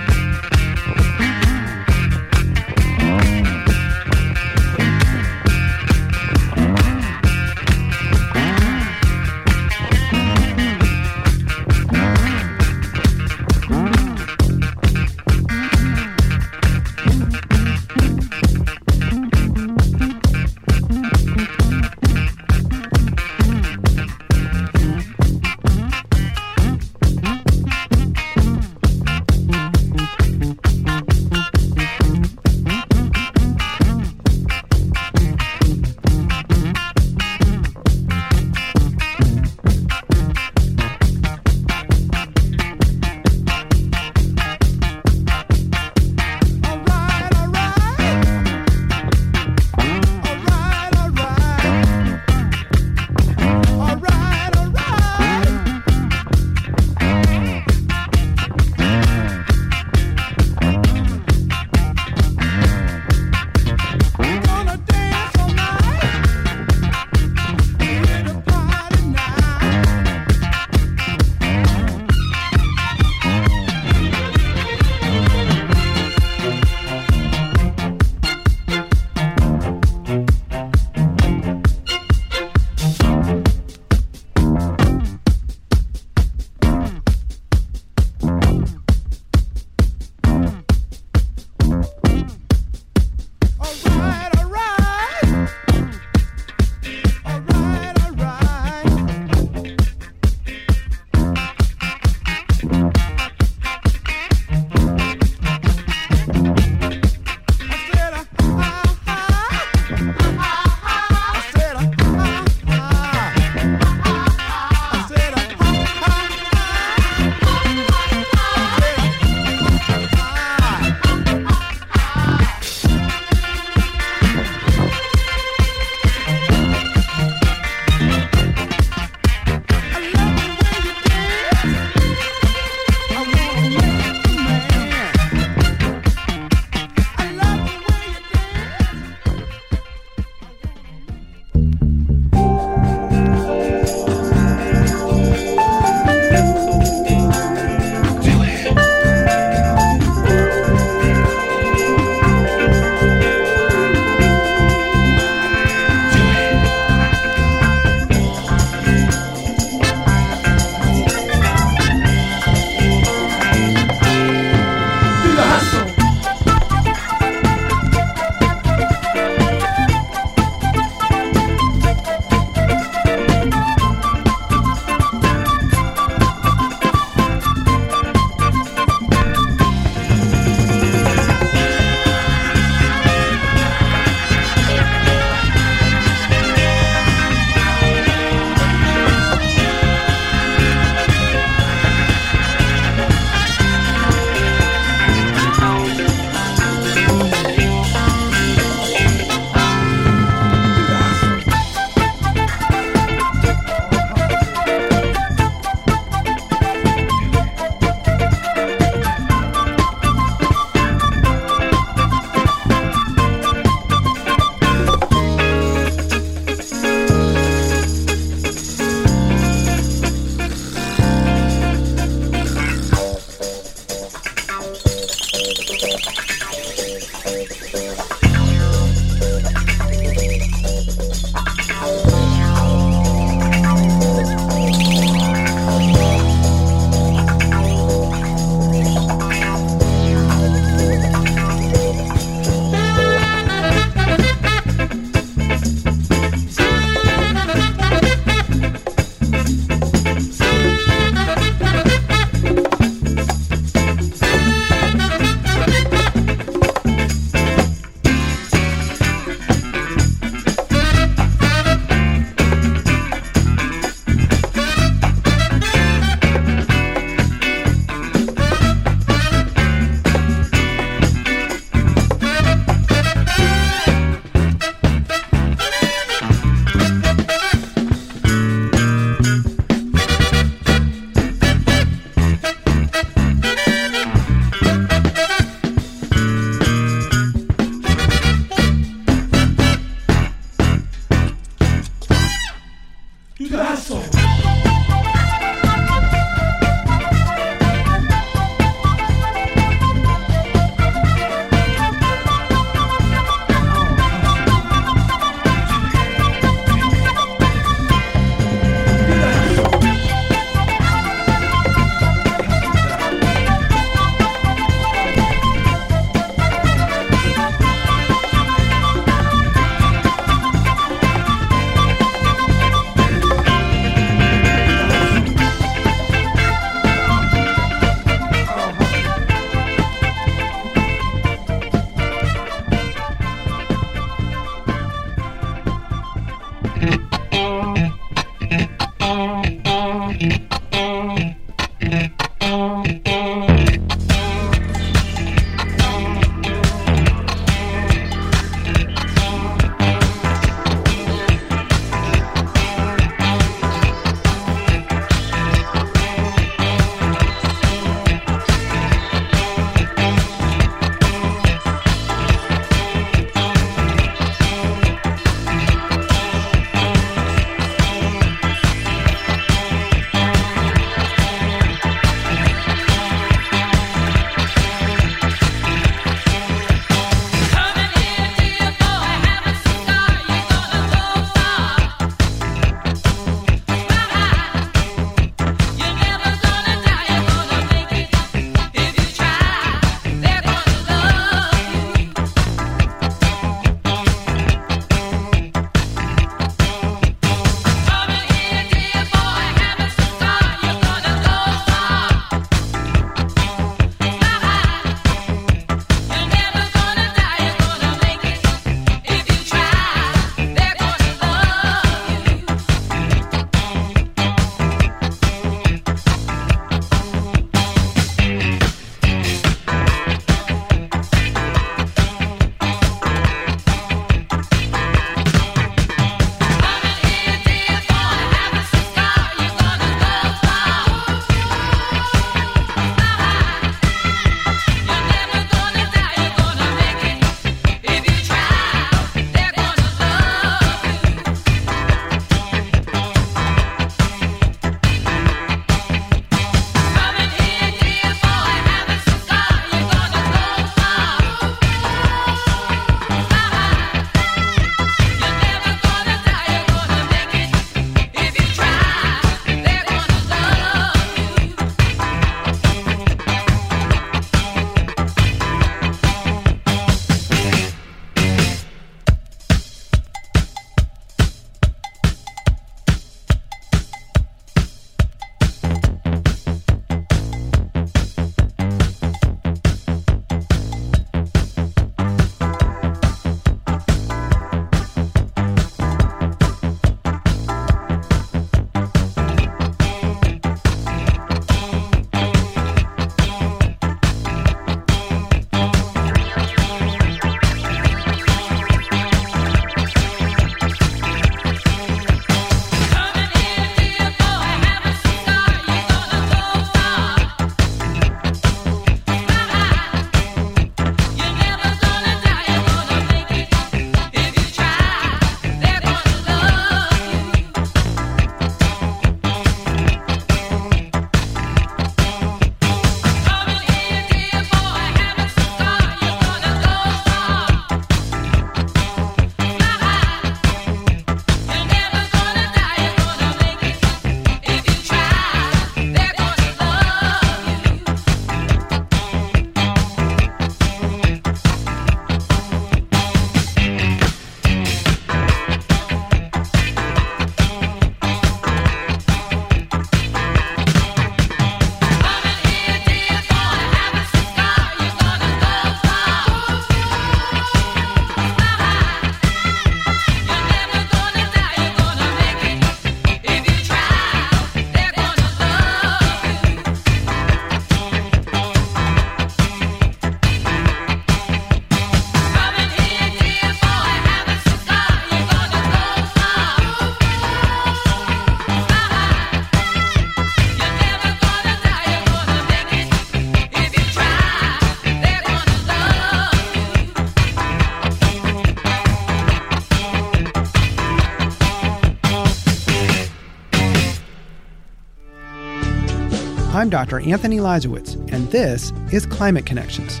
I'm 596.66 596.70
Dr. 596.70 596.98
Anthony 596.98 597.36
Leiserowitz, 597.38 597.94
and 598.12 598.28
this 598.32 598.72
is 598.90 599.06
Climate 599.06 599.46
Connections. 599.46 600.00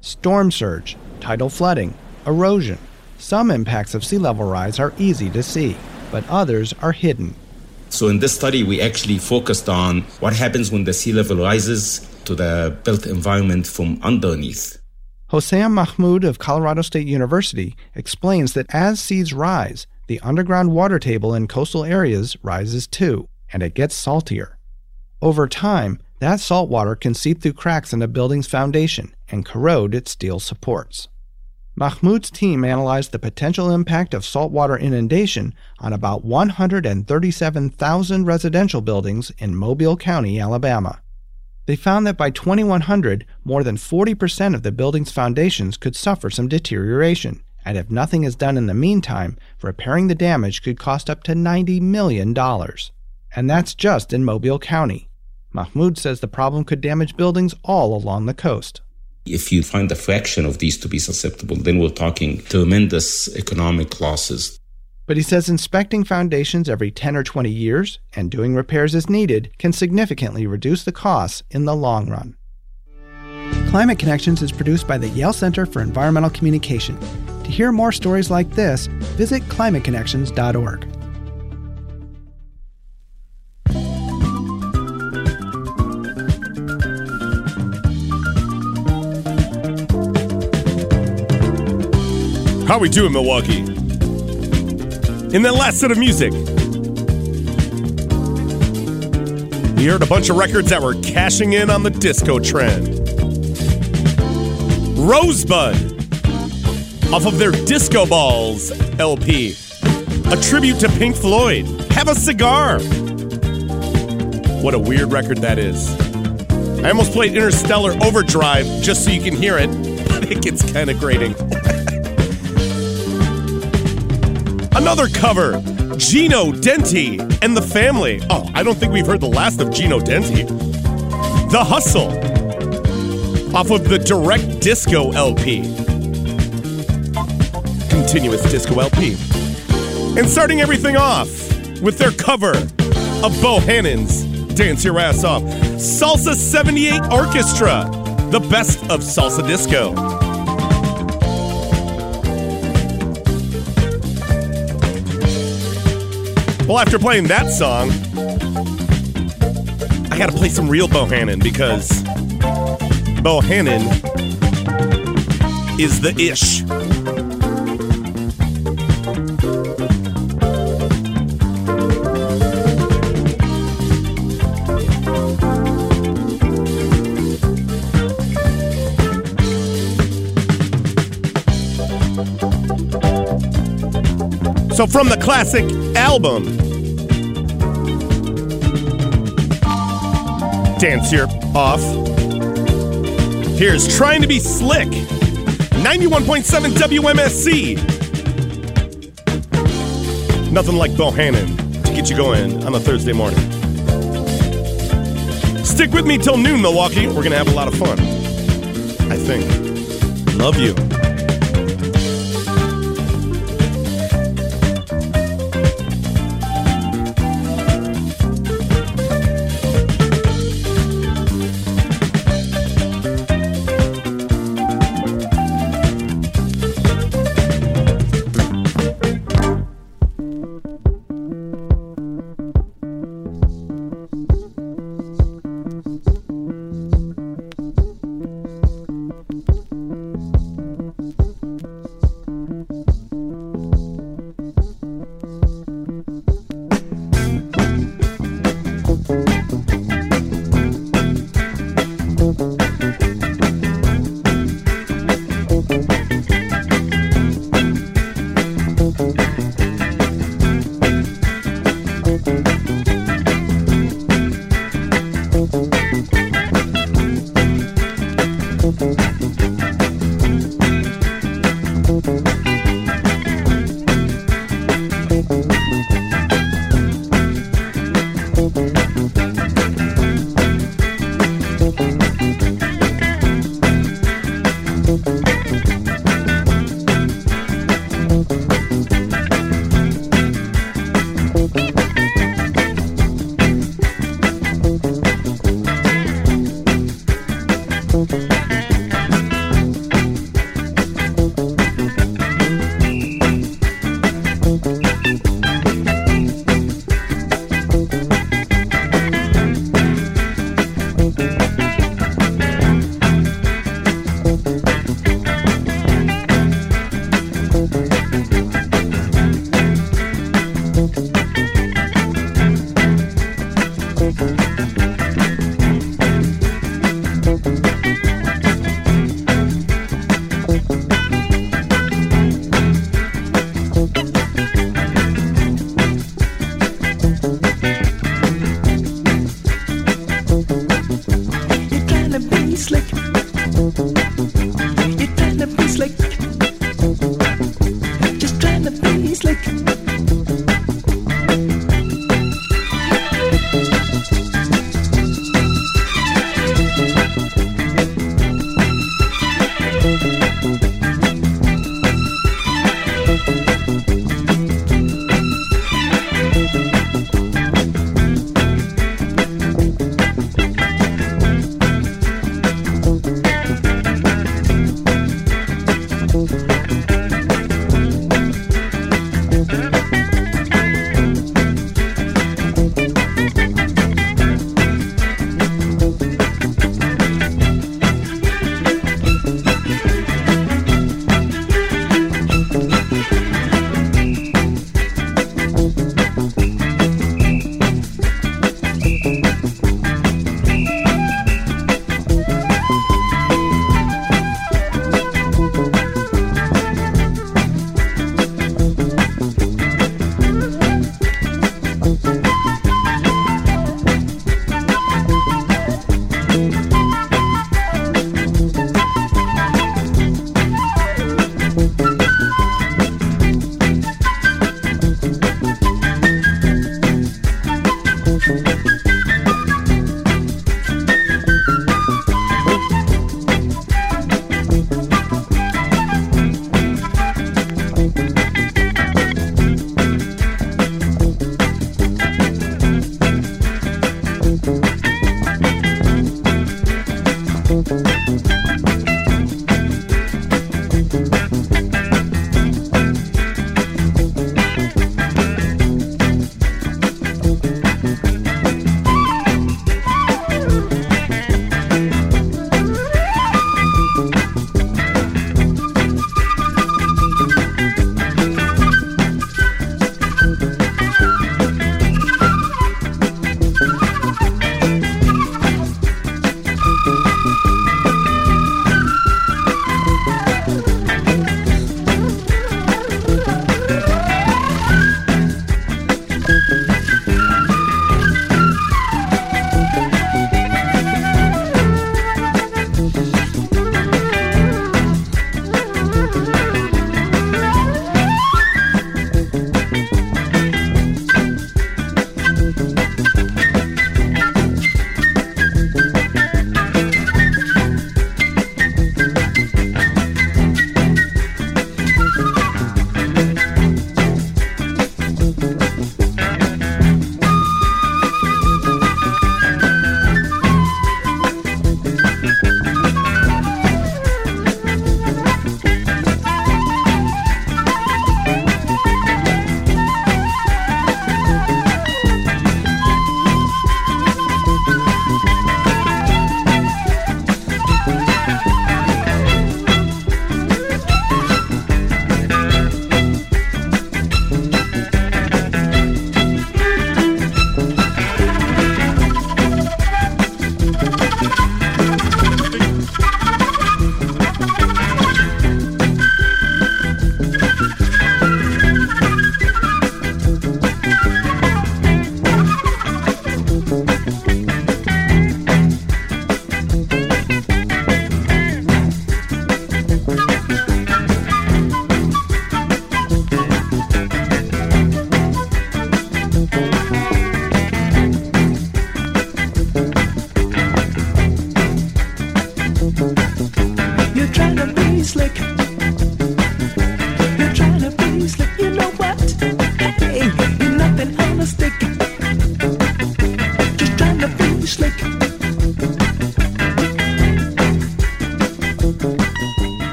Storm 0.00 0.50
surge, 0.50 0.96
tidal 1.20 1.50
flooding, 1.50 1.92
erosion. 2.26 2.78
Some 3.18 3.50
impacts 3.50 3.94
of 3.94 4.02
sea 4.02 4.16
level 4.16 4.48
rise 4.48 4.80
are 4.80 4.94
easy 4.96 5.28
to 5.28 5.42
see, 5.42 5.76
but 6.10 6.26
others 6.30 6.72
are 6.80 6.92
hidden. 6.92 7.34
So, 7.90 8.08
in 8.08 8.20
this 8.20 8.34
study, 8.34 8.62
we 8.62 8.80
actually 8.80 9.18
focused 9.18 9.68
on 9.68 10.00
what 10.20 10.32
happens 10.32 10.72
when 10.72 10.84
the 10.84 10.94
sea 10.94 11.12
level 11.12 11.36
rises 11.36 12.08
to 12.24 12.34
the 12.34 12.78
built 12.82 13.04
environment 13.04 13.66
from 13.66 14.00
underneath. 14.02 14.80
Hossam 15.28 15.74
Mahmoud 15.74 16.24
of 16.24 16.38
Colorado 16.38 16.80
State 16.80 17.06
University 17.06 17.76
explains 17.94 18.54
that 18.54 18.74
as 18.74 19.00
seas 19.00 19.34
rise, 19.34 19.86
the 20.06 20.18
underground 20.20 20.72
water 20.72 20.98
table 20.98 21.34
in 21.34 21.46
coastal 21.46 21.84
areas 21.84 22.38
rises 22.42 22.86
too, 22.86 23.28
and 23.52 23.62
it 23.62 23.74
gets 23.74 23.94
saltier. 23.94 24.58
Over 25.22 25.48
time, 25.48 25.98
that 26.18 26.40
salt 26.40 26.70
water 26.70 26.94
can 26.94 27.14
seep 27.14 27.42
through 27.42 27.54
cracks 27.54 27.92
in 27.92 28.02
a 28.02 28.08
building's 28.08 28.46
foundation 28.46 29.14
and 29.28 29.44
corrode 29.44 29.94
its 29.94 30.12
steel 30.12 30.40
supports. 30.40 31.08
Mahmoud's 31.78 32.30
team 32.30 32.64
analyzed 32.64 33.12
the 33.12 33.18
potential 33.18 33.70
impact 33.70 34.14
of 34.14 34.24
saltwater 34.24 34.78
inundation 34.78 35.52
on 35.78 35.92
about 35.92 36.24
137,000 36.24 38.24
residential 38.24 38.80
buildings 38.80 39.30
in 39.36 39.54
Mobile 39.54 39.98
County, 39.98 40.40
Alabama. 40.40 41.02
They 41.66 41.76
found 41.76 42.06
that 42.06 42.16
by 42.16 42.30
2100, 42.30 43.26
more 43.44 43.62
than 43.62 43.76
40% 43.76 44.54
of 44.54 44.62
the 44.62 44.72
building's 44.72 45.12
foundations 45.12 45.76
could 45.76 45.94
suffer 45.94 46.30
some 46.30 46.48
deterioration, 46.48 47.42
and 47.62 47.76
if 47.76 47.90
nothing 47.90 48.24
is 48.24 48.36
done 48.36 48.56
in 48.56 48.64
the 48.66 48.72
meantime, 48.72 49.36
repairing 49.60 50.06
the 50.06 50.14
damage 50.14 50.62
could 50.62 50.78
cost 50.78 51.10
up 51.10 51.24
to 51.24 51.34
$90 51.34 51.82
million. 51.82 52.32
And 53.36 53.48
that's 53.48 53.74
just 53.74 54.14
in 54.14 54.24
Mobile 54.24 54.58
County. 54.58 55.08
Mahmoud 55.52 55.98
says 55.98 56.20
the 56.20 56.26
problem 56.26 56.64
could 56.64 56.80
damage 56.80 57.16
buildings 57.16 57.54
all 57.62 57.94
along 57.94 58.24
the 58.24 58.34
coast. 58.34 58.80
If 59.26 59.52
you 59.52 59.62
find 59.62 59.92
a 59.92 59.94
fraction 59.94 60.46
of 60.46 60.58
these 60.58 60.78
to 60.78 60.88
be 60.88 60.98
susceptible, 60.98 61.56
then 61.56 61.78
we're 61.78 61.90
talking 61.90 62.42
tremendous 62.42 63.34
economic 63.36 64.00
losses. 64.00 64.58
But 65.04 65.16
he 65.16 65.22
says 65.22 65.48
inspecting 65.48 66.04
foundations 66.04 66.68
every 66.68 66.90
10 66.90 67.14
or 67.14 67.22
20 67.22 67.50
years 67.50 67.98
and 68.14 68.30
doing 68.30 68.54
repairs 68.54 68.94
as 68.94 69.10
needed 69.10 69.50
can 69.58 69.72
significantly 69.72 70.46
reduce 70.46 70.84
the 70.84 70.92
costs 70.92 71.42
in 71.50 71.64
the 71.64 71.76
long 71.76 72.08
run. 72.08 72.36
Climate 73.68 73.98
Connections 73.98 74.42
is 74.42 74.52
produced 74.52 74.88
by 74.88 74.96
the 74.96 75.08
Yale 75.08 75.32
Center 75.32 75.66
for 75.66 75.82
Environmental 75.82 76.30
Communication. 76.30 76.98
To 77.44 77.50
hear 77.50 77.70
more 77.70 77.92
stories 77.92 78.30
like 78.30 78.50
this, 78.52 78.86
visit 79.16 79.42
climateconnections.org. 79.44 80.95
How 92.66 92.80
we 92.80 92.88
doing, 92.88 93.12
Milwaukee? 93.12 93.60
In 93.60 95.42
that 95.42 95.54
last 95.54 95.78
set 95.78 95.92
of 95.92 95.98
music, 95.98 96.32
we 99.76 99.86
heard 99.86 100.02
a 100.02 100.06
bunch 100.06 100.30
of 100.30 100.36
records 100.36 100.70
that 100.70 100.82
were 100.82 100.94
cashing 101.00 101.52
in 101.52 101.70
on 101.70 101.84
the 101.84 101.90
disco 101.90 102.40
trend. 102.40 102.88
Rosebud, 104.98 105.76
off 107.14 107.24
of 107.24 107.38
their 107.38 107.52
Disco 107.52 108.04
Balls 108.04 108.72
LP, 108.98 109.54
a 110.32 110.36
tribute 110.36 110.80
to 110.80 110.88
Pink 110.88 111.14
Floyd. 111.14 111.66
Have 111.92 112.08
a 112.08 112.16
cigar. 112.16 112.80
What 114.60 114.74
a 114.74 114.78
weird 114.80 115.12
record 115.12 115.38
that 115.38 115.60
is. 115.60 115.88
I 116.84 116.88
almost 116.88 117.12
played 117.12 117.30
Interstellar 117.30 117.96
Overdrive 118.02 118.66
just 118.82 119.04
so 119.04 119.12
you 119.12 119.22
can 119.22 119.36
hear 119.36 119.56
it, 119.56 119.68
but 120.08 120.28
it 120.28 120.42
gets 120.42 120.68
kind 120.72 120.90
of 120.90 120.98
grating. 120.98 121.36
Another 124.76 125.08
cover, 125.08 125.58
Gino 125.96 126.52
Dentie 126.52 127.18
and 127.40 127.56
the 127.56 127.62
Family. 127.62 128.20
Oh, 128.28 128.46
I 128.54 128.62
don't 128.62 128.76
think 128.76 128.92
we've 128.92 129.06
heard 129.06 129.22
the 129.22 129.26
last 129.26 129.58
of 129.62 129.70
Gino 129.70 129.98
Dentie. 129.98 130.42
The 130.42 131.64
Hustle, 131.66 132.10
off 133.56 133.70
of 133.70 133.88
the 133.88 133.98
Direct 133.98 134.60
Disco 134.60 135.12
LP. 135.12 135.62
Continuous 137.88 138.42
Disco 138.50 138.78
LP. 138.78 139.16
And 140.18 140.28
starting 140.28 140.60
everything 140.60 140.96
off 140.96 141.30
with 141.80 141.96
their 141.96 142.10
cover 142.10 142.52
of 143.24 143.40
Bohannon's 143.40 144.24
Dance 144.54 144.84
Your 144.84 144.98
Ass 144.98 145.24
Off. 145.24 145.42
Salsa 145.42 146.34
78 146.34 147.00
Orchestra, 147.10 147.88
the 148.30 148.46
best 148.50 148.82
of 148.90 149.00
salsa 149.00 149.46
disco. 149.46 150.25
Well, 156.66 156.80
after 156.80 156.98
playing 156.98 157.28
that 157.28 157.48
song, 157.50 157.90
I 160.10 160.18
gotta 160.18 160.32
play 160.32 160.48
some 160.48 160.68
real 160.68 160.88
Bohannon 160.88 161.40
because 161.40 161.88
Bohannon 163.22 163.82
is 165.78 166.00
the 166.00 166.12
ish. 166.18 166.62
So, 184.76 184.86
from 184.86 185.08
the 185.08 185.16
classic 185.16 185.64
album, 185.96 186.44
Dance 190.78 191.10
Your 191.10 191.26
Off, 191.54 191.80
here's 193.58 193.96
Trying 193.96 194.20
to 194.20 194.28
Be 194.28 194.38
Slick, 194.38 194.88
91.7 194.88 196.72
WMSE. 196.72 197.76
Nothing 200.52 200.76
like 200.76 200.90
Bohannon 200.90 201.56
to 201.82 201.94
get 201.94 202.10
you 202.10 202.16
going 202.18 202.62
on 202.62 202.74
a 202.74 202.78
Thursday 202.78 203.14
morning. 203.14 203.40
Stick 205.64 205.90
with 205.92 206.04
me 206.04 206.18
till 206.18 206.36
noon, 206.36 206.60
Milwaukee. 206.60 207.06
We're 207.06 207.14
going 207.14 207.30
to 207.30 207.38
have 207.38 207.48
a 207.48 207.52
lot 207.52 207.68
of 207.68 207.74
fun. 207.78 207.98
I 209.10 209.16
think. 209.16 210.36
Love 210.36 210.58
you. 210.58 210.74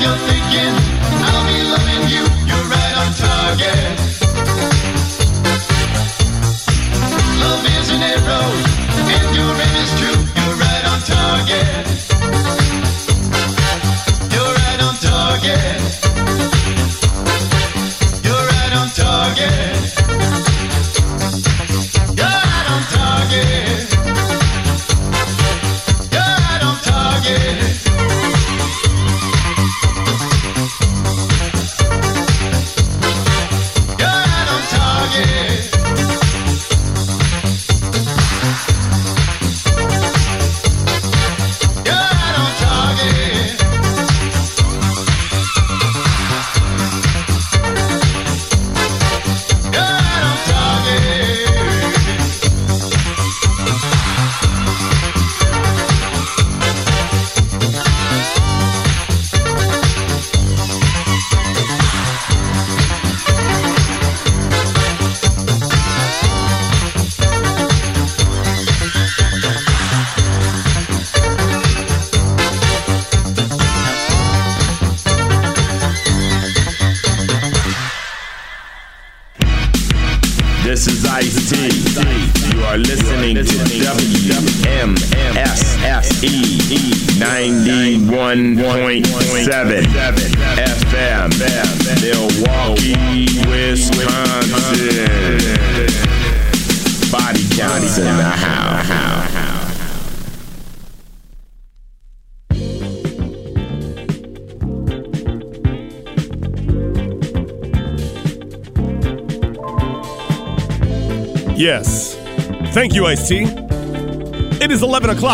you're 0.00 0.16
thinking. 0.16 0.89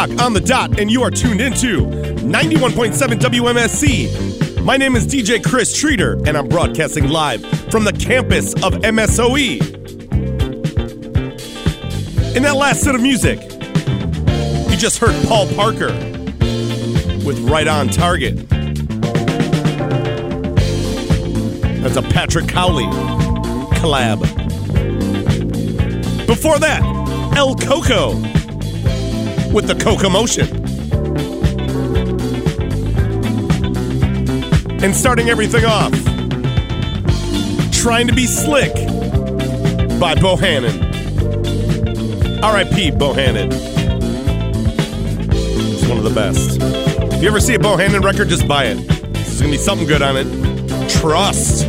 O'clock 0.06 0.24
on 0.24 0.32
the 0.32 0.40
dot, 0.40 0.78
and 0.78 0.90
you 0.90 1.02
are 1.02 1.10
tuned 1.10 1.40
into 1.40 1.82
91.7 1.86 3.18
WMSE. 3.18 4.62
My 4.62 4.76
name 4.76 4.96
is 4.96 5.06
DJ 5.06 5.42
Chris 5.44 5.80
Treater, 5.80 6.26
and 6.26 6.36
I'm 6.36 6.48
broadcasting 6.48 7.08
live 7.08 7.44
from 7.70 7.84
the 7.84 7.92
campus 7.92 8.52
of 8.54 8.74
MSOE. 8.74 9.60
In 12.36 12.42
that 12.42 12.56
last 12.56 12.82
set 12.82 12.94
of 12.94 13.00
music, 13.00 13.40
you 14.70 14.76
just 14.76 14.98
heard 14.98 15.14
Paul 15.26 15.48
Parker 15.54 15.92
with 17.24 17.38
Right 17.48 17.66
On 17.66 17.88
Target. 17.88 18.48
That's 21.80 21.96
a 21.96 22.02
Patrick 22.02 22.48
Cowley 22.48 22.86
collab. 23.78 24.20
Before 26.26 26.58
that, 26.58 26.82
El 27.36 27.54
Coco 27.54 28.35
with 29.56 29.66
the 29.68 29.74
Cocomotion. 29.74 30.46
And 34.84 34.94
starting 34.94 35.30
everything 35.30 35.64
off, 35.64 35.92
Trying 37.72 38.06
to 38.06 38.12
Be 38.14 38.26
Slick 38.26 38.74
by 39.98 40.14
Bohannon. 40.14 40.82
R.I.P. 42.42 42.90
Bohannon. 42.90 43.50
It's 45.32 45.88
one 45.88 45.96
of 45.96 46.04
the 46.04 46.12
best. 46.14 46.58
If 47.14 47.22
you 47.22 47.28
ever 47.28 47.40
see 47.40 47.54
a 47.54 47.58
Bohannon 47.58 48.04
record, 48.04 48.28
just 48.28 48.46
buy 48.46 48.64
it. 48.64 48.74
There's 48.76 49.40
gonna 49.40 49.52
be 49.52 49.56
something 49.56 49.86
good 49.86 50.02
on 50.02 50.18
it. 50.18 50.90
Trust. 50.90 51.66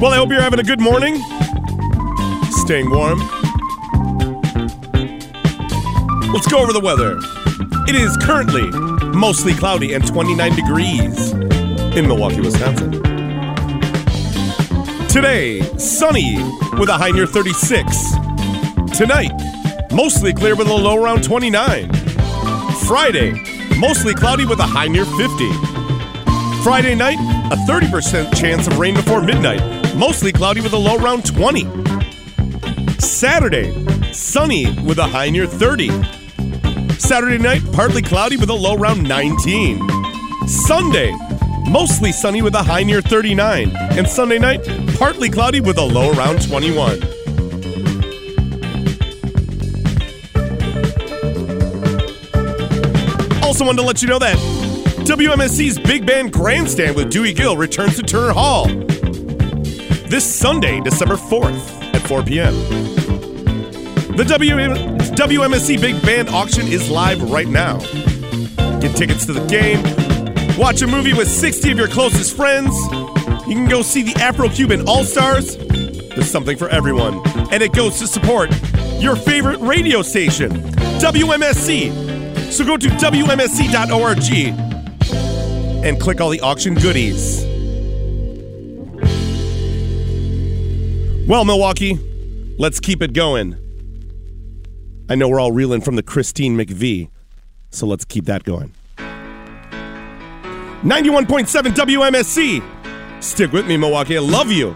Well, 0.00 0.12
I 0.12 0.16
hope 0.16 0.30
you're 0.30 0.40
having 0.40 0.60
a 0.60 0.64
good 0.64 0.80
morning. 0.80 1.22
Staying 2.52 2.88
warm. 2.88 3.20
Let's 6.42 6.50
go 6.50 6.60
over 6.60 6.72
the 6.72 6.80
weather. 6.80 7.18
It 7.86 7.94
is 7.94 8.16
currently 8.16 8.68
mostly 9.16 9.54
cloudy 9.54 9.94
and 9.94 10.04
29 10.04 10.56
degrees 10.56 11.30
in 11.96 12.08
Milwaukee, 12.08 12.40
Wisconsin. 12.40 12.90
Today, 15.06 15.62
sunny 15.78 16.42
with 16.80 16.88
a 16.88 16.94
high 16.94 17.12
near 17.12 17.26
36. 17.28 17.86
Tonight, 18.98 19.30
mostly 19.92 20.32
clear 20.34 20.56
with 20.56 20.66
a 20.66 20.74
low 20.74 21.00
around 21.00 21.22
29. 21.22 21.88
Friday, 22.88 23.30
mostly 23.78 24.12
cloudy 24.12 24.44
with 24.44 24.58
a 24.58 24.66
high 24.66 24.88
near 24.88 25.04
50. 25.04 25.28
Friday 26.64 26.96
night, 26.96 27.20
a 27.52 27.56
30% 27.70 28.36
chance 28.36 28.66
of 28.66 28.80
rain 28.80 28.94
before 28.96 29.22
midnight, 29.22 29.62
mostly 29.94 30.32
cloudy 30.32 30.60
with 30.60 30.72
a 30.72 30.76
low 30.76 30.96
around 30.96 31.24
20. 31.24 31.68
Saturday, 32.98 34.12
sunny 34.12 34.76
with 34.80 34.98
a 34.98 35.06
high 35.06 35.30
near 35.30 35.46
30. 35.46 36.11
Saturday 37.12 37.36
night, 37.36 37.60
partly 37.74 38.00
cloudy 38.00 38.38
with 38.38 38.48
a 38.48 38.54
low 38.54 38.74
around 38.74 39.06
19. 39.06 39.86
Sunday, 40.48 41.14
mostly 41.68 42.10
sunny 42.10 42.40
with 42.40 42.54
a 42.54 42.62
high 42.62 42.84
near 42.84 43.02
39. 43.02 43.70
And 43.76 44.08
Sunday 44.08 44.38
night, 44.38 44.66
partly 44.96 45.28
cloudy 45.28 45.60
with 45.60 45.76
a 45.76 45.82
low 45.82 46.10
around 46.12 46.40
21. 46.40 47.02
Also, 53.42 53.66
wanted 53.66 53.82
to 53.82 53.86
let 53.86 54.00
you 54.00 54.08
know 54.08 54.18
that 54.18 54.38
WMSE's 55.04 55.78
Big 55.80 56.06
Band 56.06 56.32
Grandstand 56.32 56.96
with 56.96 57.10
Dewey 57.10 57.34
Gill 57.34 57.58
returns 57.58 57.96
to 57.96 58.02
Turner 58.02 58.32
Hall 58.32 58.68
this 60.08 60.24
Sunday, 60.24 60.80
December 60.80 61.16
4th 61.16 61.94
at 61.94 62.00
4 62.08 62.22
p.m. 62.22 62.54
The 64.16 64.24
WM- 64.24 64.91
WMSE 65.14 65.78
Big 65.78 66.00
Band 66.02 66.30
auction 66.30 66.66
is 66.66 66.90
live 66.90 67.30
right 67.30 67.46
now. 67.46 67.76
Get 68.80 68.96
tickets 68.96 69.26
to 69.26 69.34
the 69.34 69.44
game, 69.46 69.82
watch 70.56 70.80
a 70.80 70.86
movie 70.86 71.12
with 71.12 71.30
60 71.30 71.72
of 71.72 71.78
your 71.78 71.86
closest 71.86 72.34
friends. 72.34 72.74
You 73.46 73.54
can 73.54 73.68
go 73.68 73.82
see 73.82 74.02
the 74.02 74.18
Afro 74.18 74.48
Cuban 74.48 74.88
All 74.88 75.04
Stars. 75.04 75.58
There's 75.58 76.30
something 76.30 76.56
for 76.56 76.70
everyone. 76.70 77.20
And 77.52 77.62
it 77.62 77.74
goes 77.74 77.98
to 77.98 78.06
support 78.06 78.50
your 79.00 79.14
favorite 79.14 79.60
radio 79.60 80.00
station, 80.00 80.50
WMSE. 80.50 82.50
So 82.50 82.64
go 82.64 82.78
to 82.78 82.88
WMSE.org 82.88 84.18
and 85.84 86.00
click 86.00 86.22
all 86.22 86.30
the 86.30 86.40
auction 86.40 86.74
goodies. 86.74 87.44
Well, 91.28 91.44
Milwaukee, 91.44 91.98
let's 92.58 92.80
keep 92.80 93.02
it 93.02 93.12
going. 93.12 93.61
I 95.12 95.14
know 95.14 95.28
we're 95.28 95.40
all 95.40 95.52
reeling 95.52 95.82
from 95.82 95.96
the 95.96 96.02
Christine 96.02 96.56
McVie, 96.56 97.10
so 97.68 97.86
let's 97.86 98.02
keep 98.02 98.24
that 98.24 98.44
going. 98.44 98.72
91.7 98.96 101.74
WMSE. 101.74 103.22
Stick 103.22 103.52
with 103.52 103.66
me, 103.66 103.76
Milwaukee. 103.76 104.16
I 104.16 104.20
love 104.20 104.50
you. 104.50 104.74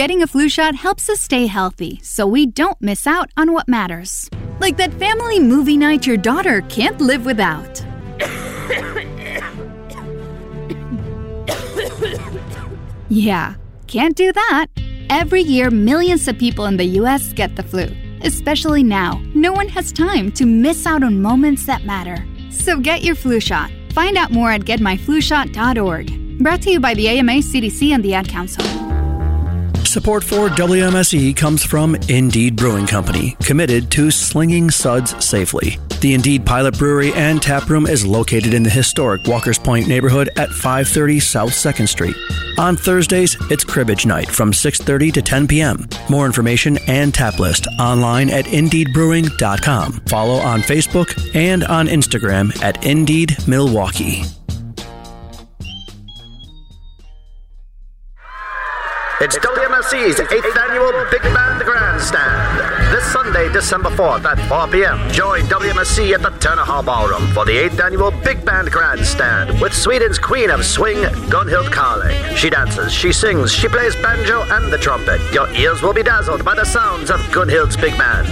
Getting 0.00 0.22
a 0.22 0.26
flu 0.26 0.48
shot 0.48 0.74
helps 0.76 1.10
us 1.10 1.20
stay 1.20 1.46
healthy 1.46 2.00
so 2.02 2.26
we 2.26 2.46
don't 2.46 2.80
miss 2.80 3.06
out 3.06 3.30
on 3.36 3.52
what 3.52 3.68
matters. 3.68 4.30
Like 4.58 4.78
that 4.78 4.94
family 4.94 5.38
movie 5.38 5.76
night 5.76 6.06
your 6.06 6.16
daughter 6.16 6.62
can't 6.70 6.98
live 7.02 7.26
without. 7.26 7.84
Yeah, 13.10 13.56
can't 13.88 14.16
do 14.16 14.32
that. 14.32 14.68
Every 15.10 15.42
year, 15.42 15.70
millions 15.70 16.26
of 16.28 16.38
people 16.38 16.64
in 16.64 16.78
the 16.78 16.96
US 17.00 17.34
get 17.34 17.56
the 17.56 17.62
flu. 17.62 17.94
Especially 18.22 18.82
now, 18.82 19.20
no 19.34 19.52
one 19.52 19.68
has 19.68 19.92
time 19.92 20.32
to 20.32 20.46
miss 20.46 20.86
out 20.86 21.02
on 21.02 21.20
moments 21.20 21.66
that 21.66 21.84
matter. 21.84 22.24
So 22.48 22.80
get 22.80 23.02
your 23.02 23.16
flu 23.16 23.38
shot. 23.38 23.70
Find 23.92 24.16
out 24.16 24.30
more 24.30 24.50
at 24.50 24.62
getmyflushot.org. 24.62 26.38
Brought 26.42 26.62
to 26.62 26.70
you 26.70 26.80
by 26.80 26.94
the 26.94 27.06
AMA, 27.06 27.42
CDC, 27.42 27.90
and 27.90 28.02
the 28.02 28.14
Ad 28.14 28.30
Council. 28.30 28.79
Support 29.90 30.22
for 30.22 30.48
WMSE 30.48 31.34
comes 31.34 31.64
from 31.64 31.96
Indeed 32.08 32.54
Brewing 32.54 32.86
Company, 32.86 33.36
committed 33.42 33.90
to 33.90 34.12
slinging 34.12 34.70
suds 34.70 35.24
safely. 35.24 35.78
The 36.00 36.14
Indeed 36.14 36.46
Pilot 36.46 36.78
Brewery 36.78 37.12
and 37.14 37.42
Tap 37.42 37.68
Room 37.68 37.88
is 37.88 38.06
located 38.06 38.54
in 38.54 38.62
the 38.62 38.70
historic 38.70 39.26
Walker's 39.26 39.58
Point 39.58 39.88
neighborhood 39.88 40.30
at 40.36 40.50
530 40.50 41.18
South 41.18 41.50
2nd 41.50 41.88
Street. 41.88 42.14
On 42.56 42.76
Thursdays, 42.76 43.36
it's 43.50 43.64
Cribbage 43.64 44.06
Night 44.06 44.30
from 44.30 44.52
6:30 44.52 45.12
to 45.14 45.22
10 45.22 45.48
p.m. 45.48 45.88
More 46.08 46.24
information 46.24 46.78
and 46.86 47.12
tap 47.12 47.40
list 47.40 47.66
online 47.80 48.30
at 48.30 48.44
indeedbrewing.com. 48.44 49.92
Follow 50.06 50.36
on 50.36 50.60
Facebook 50.60 51.34
and 51.34 51.64
on 51.64 51.88
Instagram 51.88 52.62
at 52.62 52.86
Indeed 52.86 53.36
Milwaukee. 53.48 54.22
It's 59.22 59.36
WMSE's 59.36 60.18
8th 60.18 60.56
annual 60.56 61.10
Big 61.10 61.20
Band 61.20 61.62
Grandstand. 61.62 62.90
This 62.90 63.04
Sunday, 63.12 63.52
December 63.52 63.90
4th 63.90 64.24
at 64.24 64.40
4 64.48 64.68
p.m. 64.68 65.10
Join 65.10 65.42
WMSE 65.42 66.14
at 66.14 66.22
the 66.22 66.30
Turner 66.38 66.62
Hall 66.64 66.82
Ballroom 66.82 67.26
for 67.34 67.44
the 67.44 67.52
8th 67.52 67.84
annual 67.84 68.12
Big 68.12 68.42
Band 68.46 68.70
Grandstand 68.70 69.60
with 69.60 69.74
Sweden's 69.74 70.18
Queen 70.18 70.48
of 70.48 70.64
Swing, 70.64 70.96
Gunhild 71.28 71.70
Carling. 71.70 72.16
She 72.34 72.48
dances, 72.48 72.94
she 72.94 73.12
sings, 73.12 73.52
she 73.52 73.68
plays 73.68 73.94
banjo 73.96 74.40
and 74.56 74.72
the 74.72 74.78
trumpet. 74.78 75.20
Your 75.34 75.50
ears 75.50 75.82
will 75.82 75.92
be 75.92 76.02
dazzled 76.02 76.42
by 76.42 76.54
the 76.54 76.64
sounds 76.64 77.10
of 77.10 77.20
Gunhild's 77.30 77.76
Big 77.76 77.98
Band. 77.98 78.26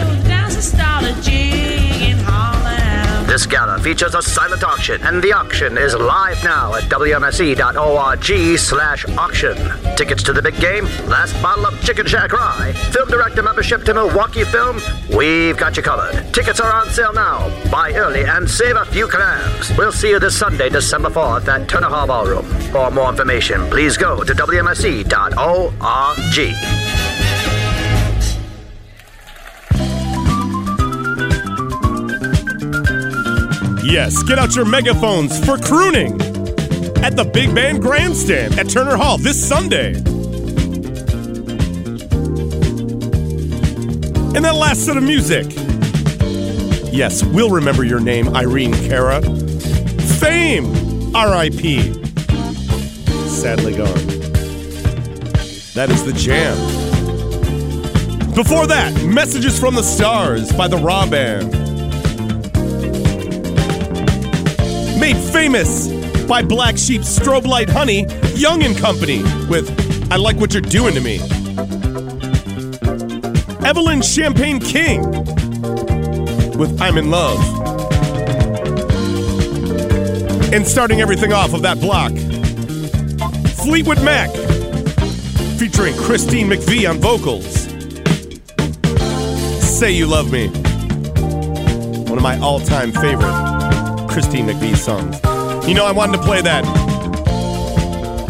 This 3.38 3.46
gala 3.46 3.78
features 3.78 4.16
a 4.16 4.20
silent 4.20 4.64
auction, 4.64 5.00
and 5.02 5.22
the 5.22 5.32
auction 5.32 5.78
is 5.78 5.94
live 5.94 6.42
now 6.42 6.74
at 6.74 6.82
wmse.org 6.90 8.58
slash 8.58 9.08
auction. 9.10 9.56
Tickets 9.96 10.24
to 10.24 10.32
the 10.32 10.42
big 10.42 10.58
game, 10.58 10.86
last 11.06 11.40
bottle 11.40 11.66
of 11.66 11.80
Chicken 11.84 12.04
Shack 12.04 12.32
Rye, 12.32 12.72
film 12.90 13.08
director 13.08 13.44
membership 13.44 13.84
to 13.84 13.94
Milwaukee 13.94 14.42
Film, 14.42 14.80
we've 15.16 15.56
got 15.56 15.76
you 15.76 15.84
covered. 15.84 16.34
Tickets 16.34 16.58
are 16.58 16.72
on 16.72 16.88
sale 16.88 17.12
now. 17.12 17.48
Buy 17.70 17.92
early 17.92 18.24
and 18.24 18.50
save 18.50 18.74
a 18.74 18.84
few 18.86 19.06
clams. 19.06 19.70
We'll 19.78 19.92
see 19.92 20.10
you 20.10 20.18
this 20.18 20.36
Sunday, 20.36 20.68
December 20.68 21.10
4th 21.10 21.46
at 21.46 21.68
Turner 21.68 21.90
Hall 21.90 22.08
Ballroom. 22.08 22.44
For 22.72 22.90
more 22.90 23.08
information, 23.08 23.70
please 23.70 23.96
go 23.96 24.24
to 24.24 24.34
wmse.org. 24.34 24.78
Yes, 33.90 34.22
get 34.22 34.38
out 34.38 34.54
your 34.54 34.66
megaphones 34.66 35.42
for 35.46 35.56
crooning 35.56 36.20
at 37.02 37.16
the 37.16 37.24
Big 37.24 37.54
Band 37.54 37.80
Grandstand 37.80 38.58
at 38.58 38.68
Turner 38.68 38.98
Hall 38.98 39.16
this 39.16 39.42
Sunday. 39.42 39.94
And 44.34 44.44
that 44.44 44.56
last 44.56 44.84
set 44.84 44.98
of 44.98 45.02
music. 45.02 45.46
Yes, 46.92 47.24
we'll 47.24 47.48
remember 47.48 47.82
your 47.82 47.98
name, 47.98 48.36
Irene 48.36 48.74
Cara. 48.74 49.22
Fame, 50.20 50.66
RIP. 51.14 51.96
Sadly 53.26 53.74
gone. 53.74 53.94
That 55.72 55.88
is 55.88 56.04
the 56.04 56.12
jam. 56.14 56.54
Before 58.34 58.66
that, 58.66 59.02
Messages 59.02 59.58
from 59.58 59.74
the 59.74 59.82
Stars 59.82 60.52
by 60.52 60.68
the 60.68 60.76
Rah 60.76 61.08
Band. 61.08 61.67
Made 65.08 65.32
famous 65.32 65.88
by 66.26 66.42
Black 66.42 66.76
Sheep 66.76 67.00
Strobe 67.00 67.46
Light 67.46 67.70
Honey, 67.70 68.04
Young 68.34 68.62
and 68.62 68.76
Company 68.76 69.22
with 69.48 69.66
I 70.12 70.16
Like 70.16 70.36
What 70.36 70.52
You're 70.52 70.60
Doing 70.60 70.92
to 70.92 71.00
Me. 71.00 71.18
Evelyn 73.66 74.02
Champagne 74.02 74.60
King 74.60 75.00
with 76.58 76.78
I'm 76.78 76.98
in 76.98 77.10
Love. 77.10 77.40
And 80.52 80.66
starting 80.66 81.00
everything 81.00 81.32
off 81.32 81.54
of 81.54 81.62
that 81.62 81.80
block, 81.80 82.12
Fleetwood 83.64 84.04
Mac 84.04 84.28
featuring 85.58 85.96
Christine 85.96 86.50
McVie 86.50 86.86
on 86.86 86.98
vocals. 86.98 87.46
Say 89.64 89.90
You 89.90 90.06
Love 90.06 90.30
Me. 90.30 90.48
One 92.10 92.18
of 92.18 92.22
my 92.22 92.38
all 92.40 92.60
time 92.60 92.92
favorite 92.92 93.47
Christine 94.08 94.46
McVie 94.46 94.76
songs. 94.76 95.16
You 95.68 95.74
know, 95.74 95.84
I 95.84 95.92
wanted 95.92 96.16
to 96.18 96.22
play 96.24 96.40
that 96.42 96.64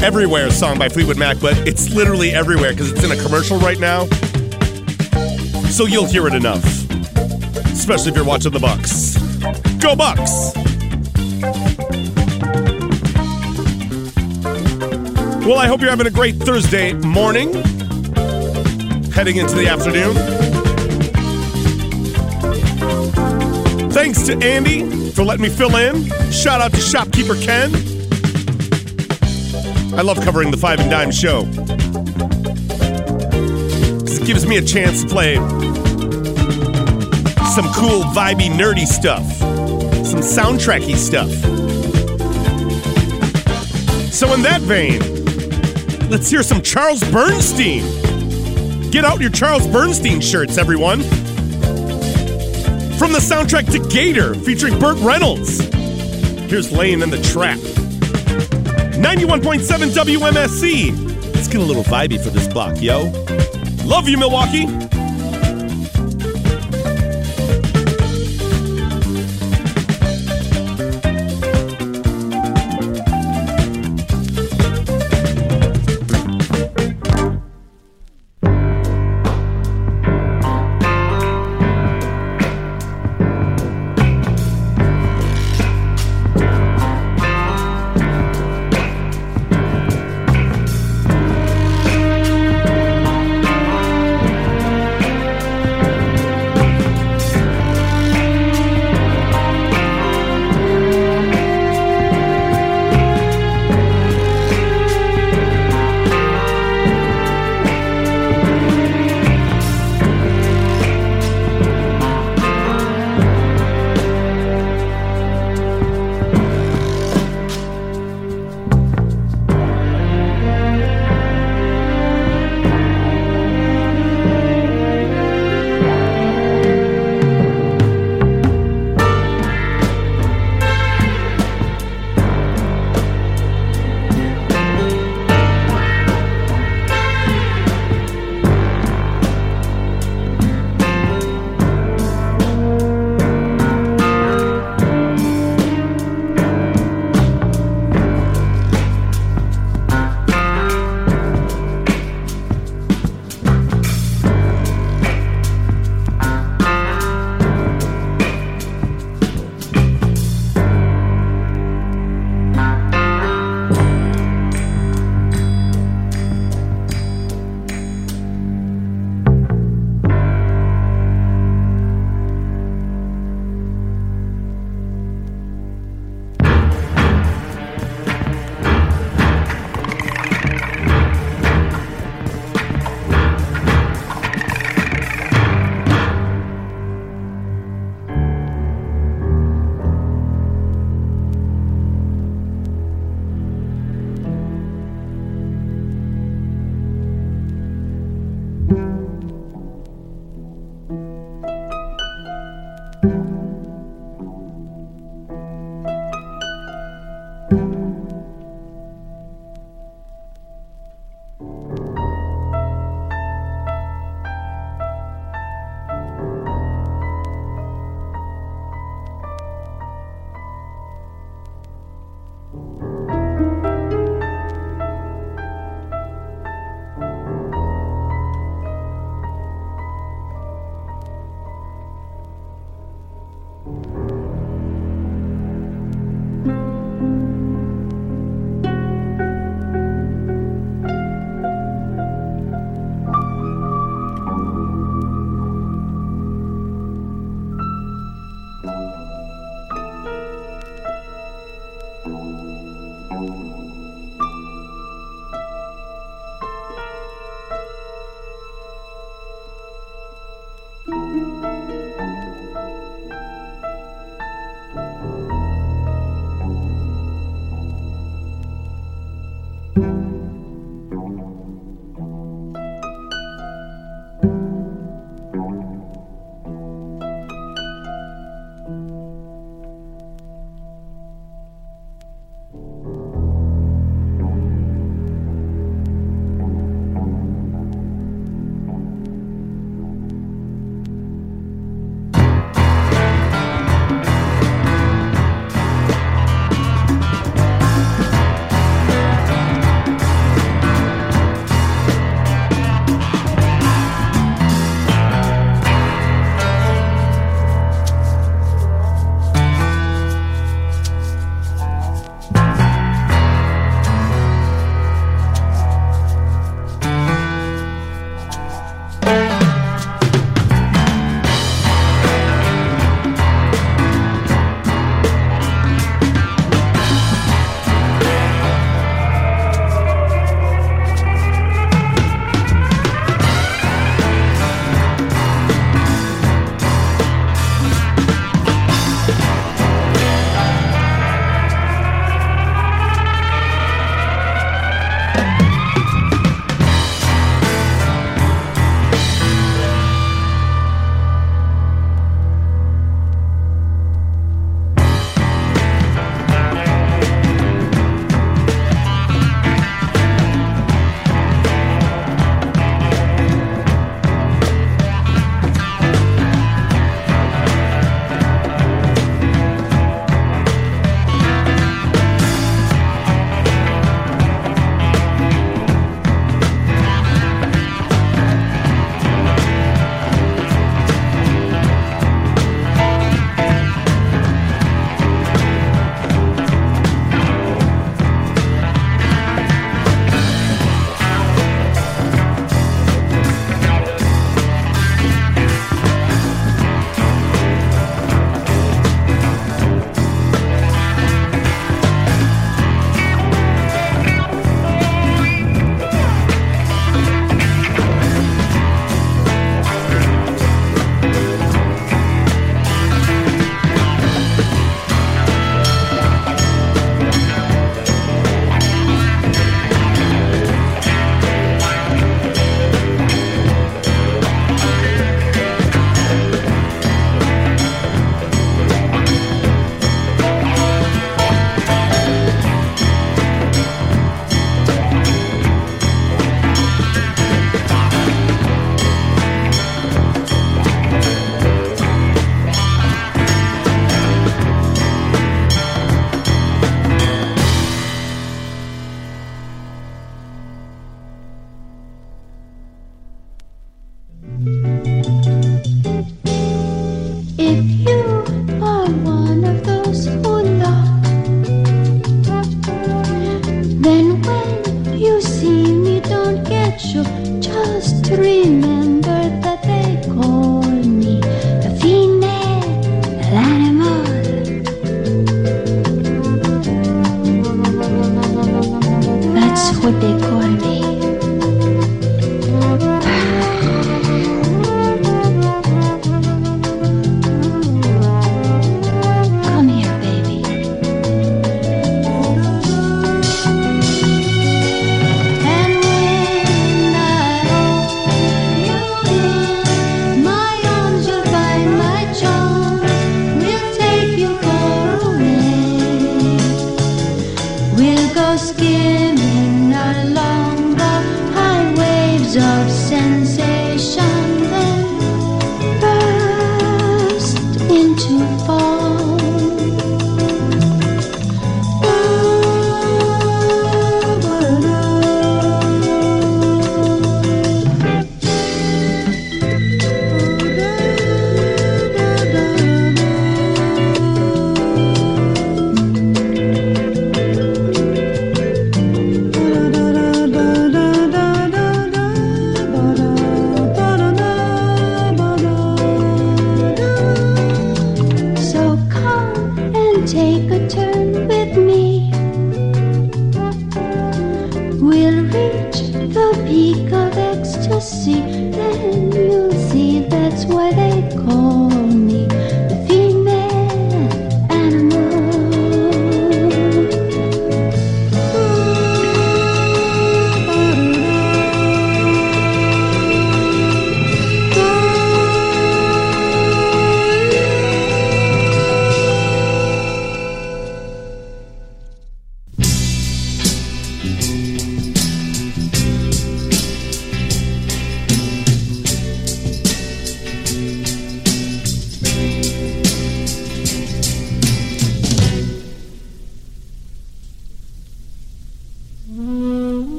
Everywhere 0.00 0.48
song 0.50 0.78
by 0.78 0.88
Fleetwood 0.88 1.18
Mac, 1.18 1.40
but 1.40 1.58
it's 1.66 1.92
literally 1.92 2.30
everywhere 2.30 2.70
because 2.70 2.92
it's 2.92 3.02
in 3.02 3.10
a 3.10 3.20
commercial 3.20 3.58
right 3.58 3.80
now. 3.80 4.06
So 5.70 5.86
you'll 5.86 6.06
hear 6.06 6.28
it 6.28 6.34
enough. 6.34 6.64
Especially 7.66 8.12
if 8.12 8.16
you're 8.16 8.24
watching 8.24 8.52
the 8.52 8.60
Bucks. 8.60 9.18
Go 9.82 9.96
Bucks! 9.96 10.52
Well, 15.44 15.58
I 15.58 15.66
hope 15.66 15.80
you're 15.80 15.90
having 15.90 16.06
a 16.06 16.10
great 16.10 16.36
Thursday 16.36 16.92
morning. 16.92 17.52
Heading 19.12 19.36
into 19.38 19.56
the 19.56 19.66
afternoon. 19.68 20.14
Thanks 23.90 24.22
to 24.28 24.38
Andy 24.44 25.07
for 25.18 25.24
letting 25.24 25.42
me 25.42 25.48
fill 25.48 25.74
in. 25.74 26.04
Shout 26.30 26.60
out 26.60 26.70
to 26.70 26.80
Shopkeeper 26.80 27.34
Ken. 27.34 27.74
I 29.98 30.02
love 30.02 30.20
covering 30.20 30.52
the 30.52 30.56
Five 30.56 30.78
and 30.78 30.88
Dime 30.88 31.10
show. 31.10 31.42
It 34.06 34.24
gives 34.24 34.46
me 34.46 34.58
a 34.58 34.62
chance 34.62 35.02
to 35.02 35.08
play 35.08 35.34
some 37.48 37.66
cool, 37.74 38.04
vibey, 38.14 38.48
nerdy 38.48 38.86
stuff, 38.86 39.26
some 40.06 40.20
soundtracky 40.20 40.94
stuff. 40.94 41.28
So, 44.12 44.32
in 44.34 44.42
that 44.42 44.60
vein, 44.60 45.00
let's 46.10 46.30
hear 46.30 46.44
some 46.44 46.62
Charles 46.62 47.02
Bernstein. 47.10 47.82
Get 48.92 49.04
out 49.04 49.20
your 49.20 49.30
Charles 49.30 49.66
Bernstein 49.66 50.20
shirts, 50.20 50.58
everyone. 50.58 51.00
From 53.08 53.14
the 53.14 53.20
soundtrack 53.20 53.72
to 53.72 53.78
Gator, 53.88 54.34
featuring 54.34 54.78
Burt 54.78 54.98
Reynolds. 54.98 55.60
Here's 56.50 56.70
Laying 56.70 57.00
in 57.00 57.08
the 57.08 57.16
Trap. 57.22 57.56
91.7 58.98 59.94
WMSE. 59.94 61.34
Let's 61.34 61.48
get 61.48 61.62
a 61.62 61.64
little 61.64 61.84
vibey 61.84 62.22
for 62.22 62.28
this 62.28 62.46
block, 62.46 62.82
yo. 62.82 63.10
Love 63.86 64.10
you, 64.10 64.18
Milwaukee. 64.18 64.87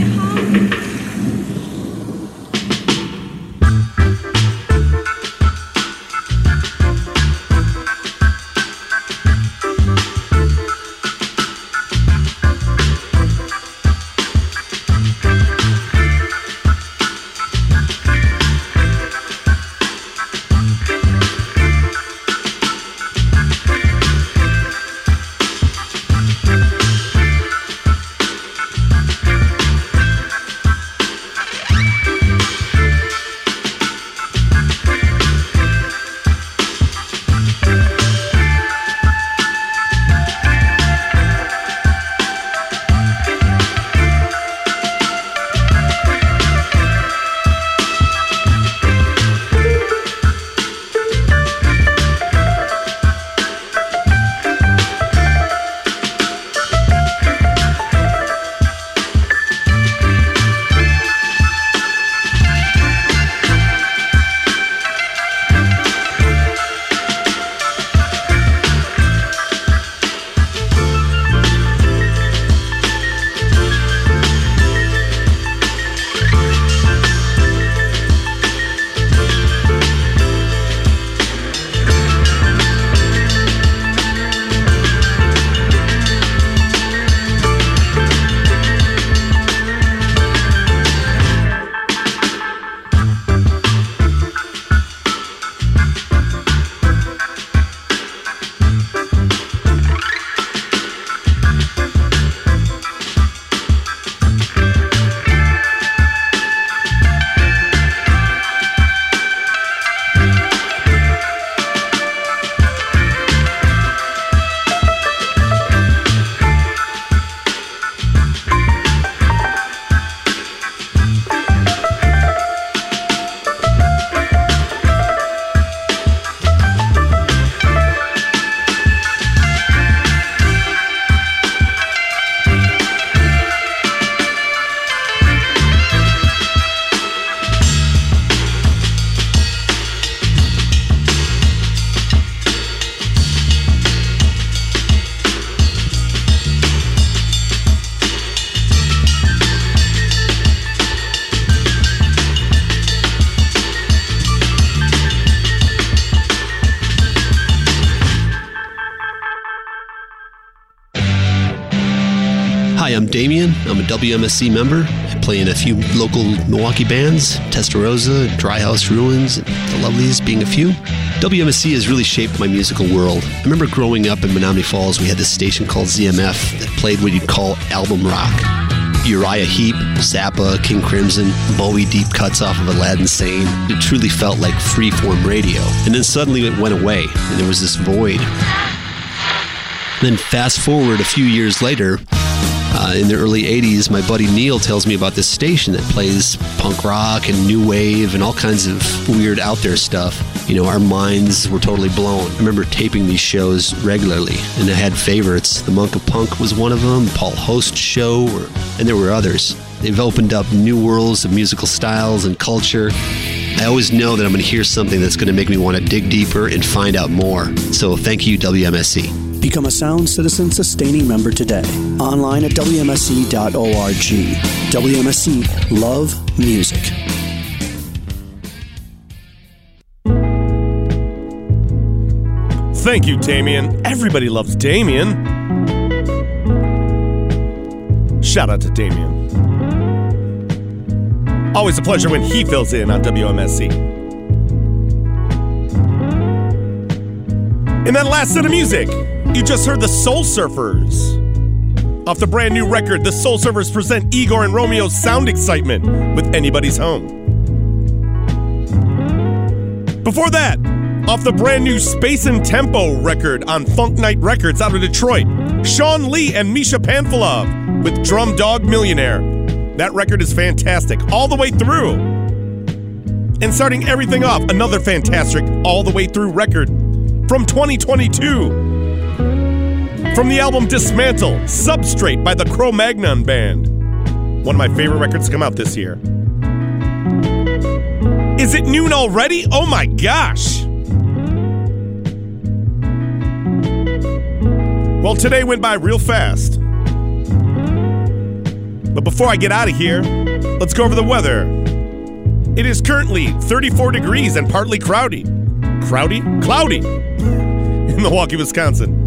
Hi, 0.00 0.67
I'm 163.68 163.80
a 163.80 163.82
WMSE 163.82 164.50
member. 164.50 164.86
I 164.88 165.18
play 165.20 165.40
in 165.40 165.48
a 165.48 165.54
few 165.54 165.76
local 165.94 166.24
Milwaukee 166.48 166.84
bands, 166.84 167.36
Testarossa, 167.50 168.34
Dry 168.38 168.60
House 168.60 168.90
Ruins, 168.90 169.36
The 169.36 169.78
Lovelies 169.82 170.24
being 170.24 170.42
a 170.42 170.46
few. 170.46 170.70
WMSE 171.20 171.72
has 171.74 171.86
really 171.86 172.02
shaped 172.02 172.40
my 172.40 172.46
musical 172.46 172.86
world. 172.86 173.22
I 173.22 173.42
remember 173.42 173.66
growing 173.66 174.08
up 174.08 174.24
in 174.24 174.30
Menomonee 174.30 174.64
Falls, 174.64 174.98
we 174.98 175.06
had 175.06 175.18
this 175.18 175.30
station 175.30 175.66
called 175.66 175.86
ZMF 175.86 176.60
that 176.60 176.68
played 176.78 177.02
what 177.02 177.12
you'd 177.12 177.28
call 177.28 177.56
album 177.70 178.06
rock. 178.06 178.32
Uriah 179.04 179.44
Heep, 179.44 179.74
Zappa, 179.96 180.62
King 180.64 180.80
Crimson, 180.80 181.30
Bowie 181.58 181.84
deep 181.84 182.08
cuts 182.14 182.40
off 182.40 182.58
of 182.58 182.68
Aladdin 182.68 183.06
Sane. 183.06 183.46
It 183.70 183.82
truly 183.82 184.08
felt 184.08 184.38
like 184.38 184.54
freeform 184.54 185.26
radio. 185.26 185.60
And 185.84 185.94
then 185.94 186.04
suddenly 186.04 186.46
it 186.46 186.58
went 186.58 186.80
away, 186.80 187.04
and 187.04 187.38
there 187.38 187.48
was 187.48 187.60
this 187.60 187.76
void. 187.76 188.20
Then 190.00 190.16
fast 190.16 190.60
forward 190.60 191.00
a 191.00 191.04
few 191.04 191.24
years 191.24 191.60
later, 191.60 191.98
uh, 192.88 192.94
in 192.94 193.06
the 193.06 193.14
early 193.14 193.42
80s, 193.42 193.90
my 193.90 194.06
buddy 194.08 194.26
Neil 194.26 194.58
tells 194.58 194.86
me 194.86 194.94
about 194.94 195.12
this 195.12 195.28
station 195.28 195.74
that 195.74 195.82
plays 195.92 196.36
punk 196.56 196.84
rock 196.84 197.28
and 197.28 197.46
new 197.46 197.66
wave 197.66 198.14
and 198.14 198.22
all 198.22 198.32
kinds 198.32 198.66
of 198.66 199.08
weird 199.08 199.38
out 199.38 199.58
there 199.58 199.76
stuff. 199.76 200.48
You 200.48 200.56
know, 200.56 200.66
our 200.66 200.78
minds 200.78 201.50
were 201.50 201.58
totally 201.58 201.90
blown. 201.90 202.30
I 202.30 202.38
remember 202.38 202.64
taping 202.64 203.06
these 203.06 203.20
shows 203.20 203.74
regularly, 203.84 204.36
and 204.56 204.70
I 204.70 204.74
had 204.74 204.96
favorites. 204.96 205.60
The 205.60 205.70
Monk 205.70 205.96
of 205.96 206.06
Punk 206.06 206.40
was 206.40 206.54
one 206.54 206.72
of 206.72 206.80
them, 206.80 207.06
Paul 207.08 207.32
Host 207.32 207.76
Show, 207.76 208.22
or, 208.22 208.48
and 208.78 208.88
there 208.88 208.96
were 208.96 209.10
others. 209.10 209.54
They've 209.80 210.00
opened 210.00 210.32
up 210.32 210.50
new 210.50 210.82
worlds 210.82 211.26
of 211.26 211.32
musical 211.32 211.66
styles 211.66 212.24
and 212.24 212.38
culture. 212.38 212.88
I 212.92 213.66
always 213.66 213.92
know 213.92 214.16
that 214.16 214.24
I'm 214.24 214.32
going 214.32 214.42
to 214.42 214.48
hear 214.50 214.64
something 214.64 215.00
that's 215.00 215.16
going 215.16 215.26
to 215.26 215.34
make 215.34 215.50
me 215.50 215.58
want 215.58 215.76
to 215.76 215.84
dig 215.84 216.08
deeper 216.08 216.48
and 216.48 216.64
find 216.64 216.96
out 216.96 217.10
more. 217.10 217.54
So 217.72 217.96
thank 217.96 218.26
you, 218.26 218.38
WMSE. 218.38 219.27
Become 219.40 219.66
a 219.66 219.70
Sound 219.70 220.08
Citizen 220.08 220.50
sustaining 220.50 221.06
member 221.06 221.30
today. 221.30 221.62
Online 222.00 222.44
at 222.44 222.52
WMSE.org. 222.52 223.94
WMSE 224.72 225.80
Love 225.80 226.38
Music. 226.38 226.78
Thank 232.82 233.06
you, 233.06 233.16
Damien. 233.18 233.84
Everybody 233.86 234.28
loves 234.28 234.56
Damien. 234.56 235.24
Shout 238.22 238.50
out 238.50 238.60
to 238.62 238.70
Damien. 238.70 239.28
Always 241.54 241.78
a 241.78 241.82
pleasure 241.82 242.08
when 242.08 242.22
he 242.22 242.44
fills 242.44 242.72
in 242.72 242.90
on 242.90 243.02
WMSE. 243.02 243.70
In 247.86 247.94
that 247.94 248.06
last 248.06 248.34
set 248.34 248.44
of 248.44 248.50
music, 248.50 248.88
you 249.34 249.42
just 249.42 249.66
heard 249.66 249.80
the 249.80 249.88
Soul 249.88 250.24
Surfers. 250.24 251.26
Off 252.08 252.18
the 252.18 252.26
brand 252.26 252.54
new 252.54 252.66
record, 252.66 253.04
the 253.04 253.12
Soul 253.12 253.38
Surfers 253.38 253.72
present 253.72 254.14
Igor 254.14 254.44
and 254.44 254.54
Romeo's 254.54 254.96
Sound 255.00 255.28
Excitement 255.28 255.84
with 256.16 256.34
Anybody's 256.34 256.78
Home. 256.78 257.06
Before 260.02 260.30
that, 260.30 260.58
off 261.06 261.22
the 261.22 261.32
brand 261.32 261.64
new 261.64 261.78
Space 261.78 262.26
and 262.26 262.44
Tempo 262.44 263.00
record 263.02 263.44
on 263.44 263.66
Funk 263.66 263.98
Night 263.98 264.18
Records 264.18 264.62
out 264.62 264.74
of 264.74 264.80
Detroit, 264.80 265.26
Shawn 265.66 266.10
Lee 266.10 266.34
and 266.34 266.52
Misha 266.52 266.78
Panfilov 266.78 267.82
with 267.84 268.04
Drum 268.04 268.34
Dog 268.36 268.64
Millionaire. 268.64 269.20
That 269.76 269.92
record 269.92 270.22
is 270.22 270.32
fantastic 270.32 271.00
all 271.12 271.28
the 271.28 271.36
way 271.36 271.50
through. 271.50 271.92
And 273.40 273.54
starting 273.54 273.86
everything 273.86 274.24
off, 274.24 274.42
another 274.50 274.80
fantastic 274.80 275.44
all 275.64 275.82
the 275.82 275.92
way 275.92 276.06
through 276.06 276.30
record 276.30 276.68
from 277.28 277.44
2022. 277.46 278.67
From 280.18 280.28
the 280.28 280.40
album 280.40 280.66
Dismantle, 280.66 281.38
Substrate 281.44 282.24
by 282.24 282.34
the 282.34 282.42
Cromagnon 282.42 283.24
Band. 283.24 283.68
One 284.44 284.56
of 284.56 284.58
my 284.58 284.66
favorite 284.74 284.98
records 284.98 285.26
to 285.26 285.30
come 285.30 285.44
out 285.44 285.54
this 285.54 285.76
year. 285.76 285.92
Is 288.36 288.52
it 288.54 288.64
noon 288.64 288.92
already? 288.92 289.46
Oh 289.52 289.64
my 289.64 289.86
gosh! 289.86 290.64
Well, 295.04 295.14
today 295.14 295.44
went 295.44 295.62
by 295.62 295.74
real 295.74 296.00
fast. 296.00 296.58
But 298.92 299.04
before 299.04 299.28
I 299.28 299.36
get 299.36 299.52
out 299.52 299.68
of 299.68 299.76
here, 299.76 300.02
let's 300.58 300.74
go 300.74 300.82
over 300.82 300.96
the 300.96 301.04
weather. 301.04 301.46
It 302.56 302.66
is 302.66 302.80
currently 302.80 303.28
34 303.42 303.92
degrees 303.92 304.34
and 304.34 304.50
partly 304.50 304.80
cloudy. 304.80 305.22
Cloudy? 305.82 306.22
Cloudy 306.42 306.78
in 306.78 308.02
Milwaukee, 308.02 308.34
Wisconsin. 308.34 308.97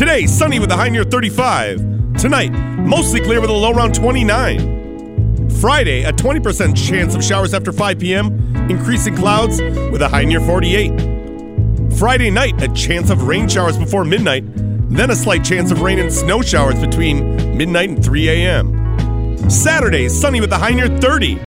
Today, 0.00 0.24
sunny 0.24 0.58
with 0.58 0.72
a 0.72 0.76
high 0.76 0.88
near 0.88 1.04
35. 1.04 2.16
Tonight, 2.16 2.52
mostly 2.78 3.20
clear 3.20 3.38
with 3.38 3.50
a 3.50 3.52
low 3.52 3.70
around 3.70 3.94
29. 3.94 5.50
Friday, 5.60 6.04
a 6.04 6.12
20% 6.14 6.74
chance 6.74 7.14
of 7.14 7.22
showers 7.22 7.52
after 7.52 7.70
5 7.70 7.98
p.m., 7.98 8.56
increasing 8.70 9.14
clouds 9.14 9.60
with 9.60 10.00
a 10.00 10.08
high 10.08 10.24
near 10.24 10.40
48. 10.40 11.98
Friday 11.98 12.30
night, 12.30 12.62
a 12.62 12.68
chance 12.68 13.10
of 13.10 13.24
rain 13.24 13.46
showers 13.46 13.76
before 13.76 14.06
midnight, 14.06 14.44
then 14.88 15.10
a 15.10 15.14
slight 15.14 15.44
chance 15.44 15.70
of 15.70 15.82
rain 15.82 15.98
and 15.98 16.10
snow 16.10 16.40
showers 16.40 16.80
between 16.80 17.58
midnight 17.58 17.90
and 17.90 18.02
3 18.02 18.28
a.m. 18.30 19.50
Saturday, 19.50 20.08
sunny 20.08 20.40
with 20.40 20.50
a 20.50 20.56
high 20.56 20.72
near 20.72 20.88
30. 20.88 21.34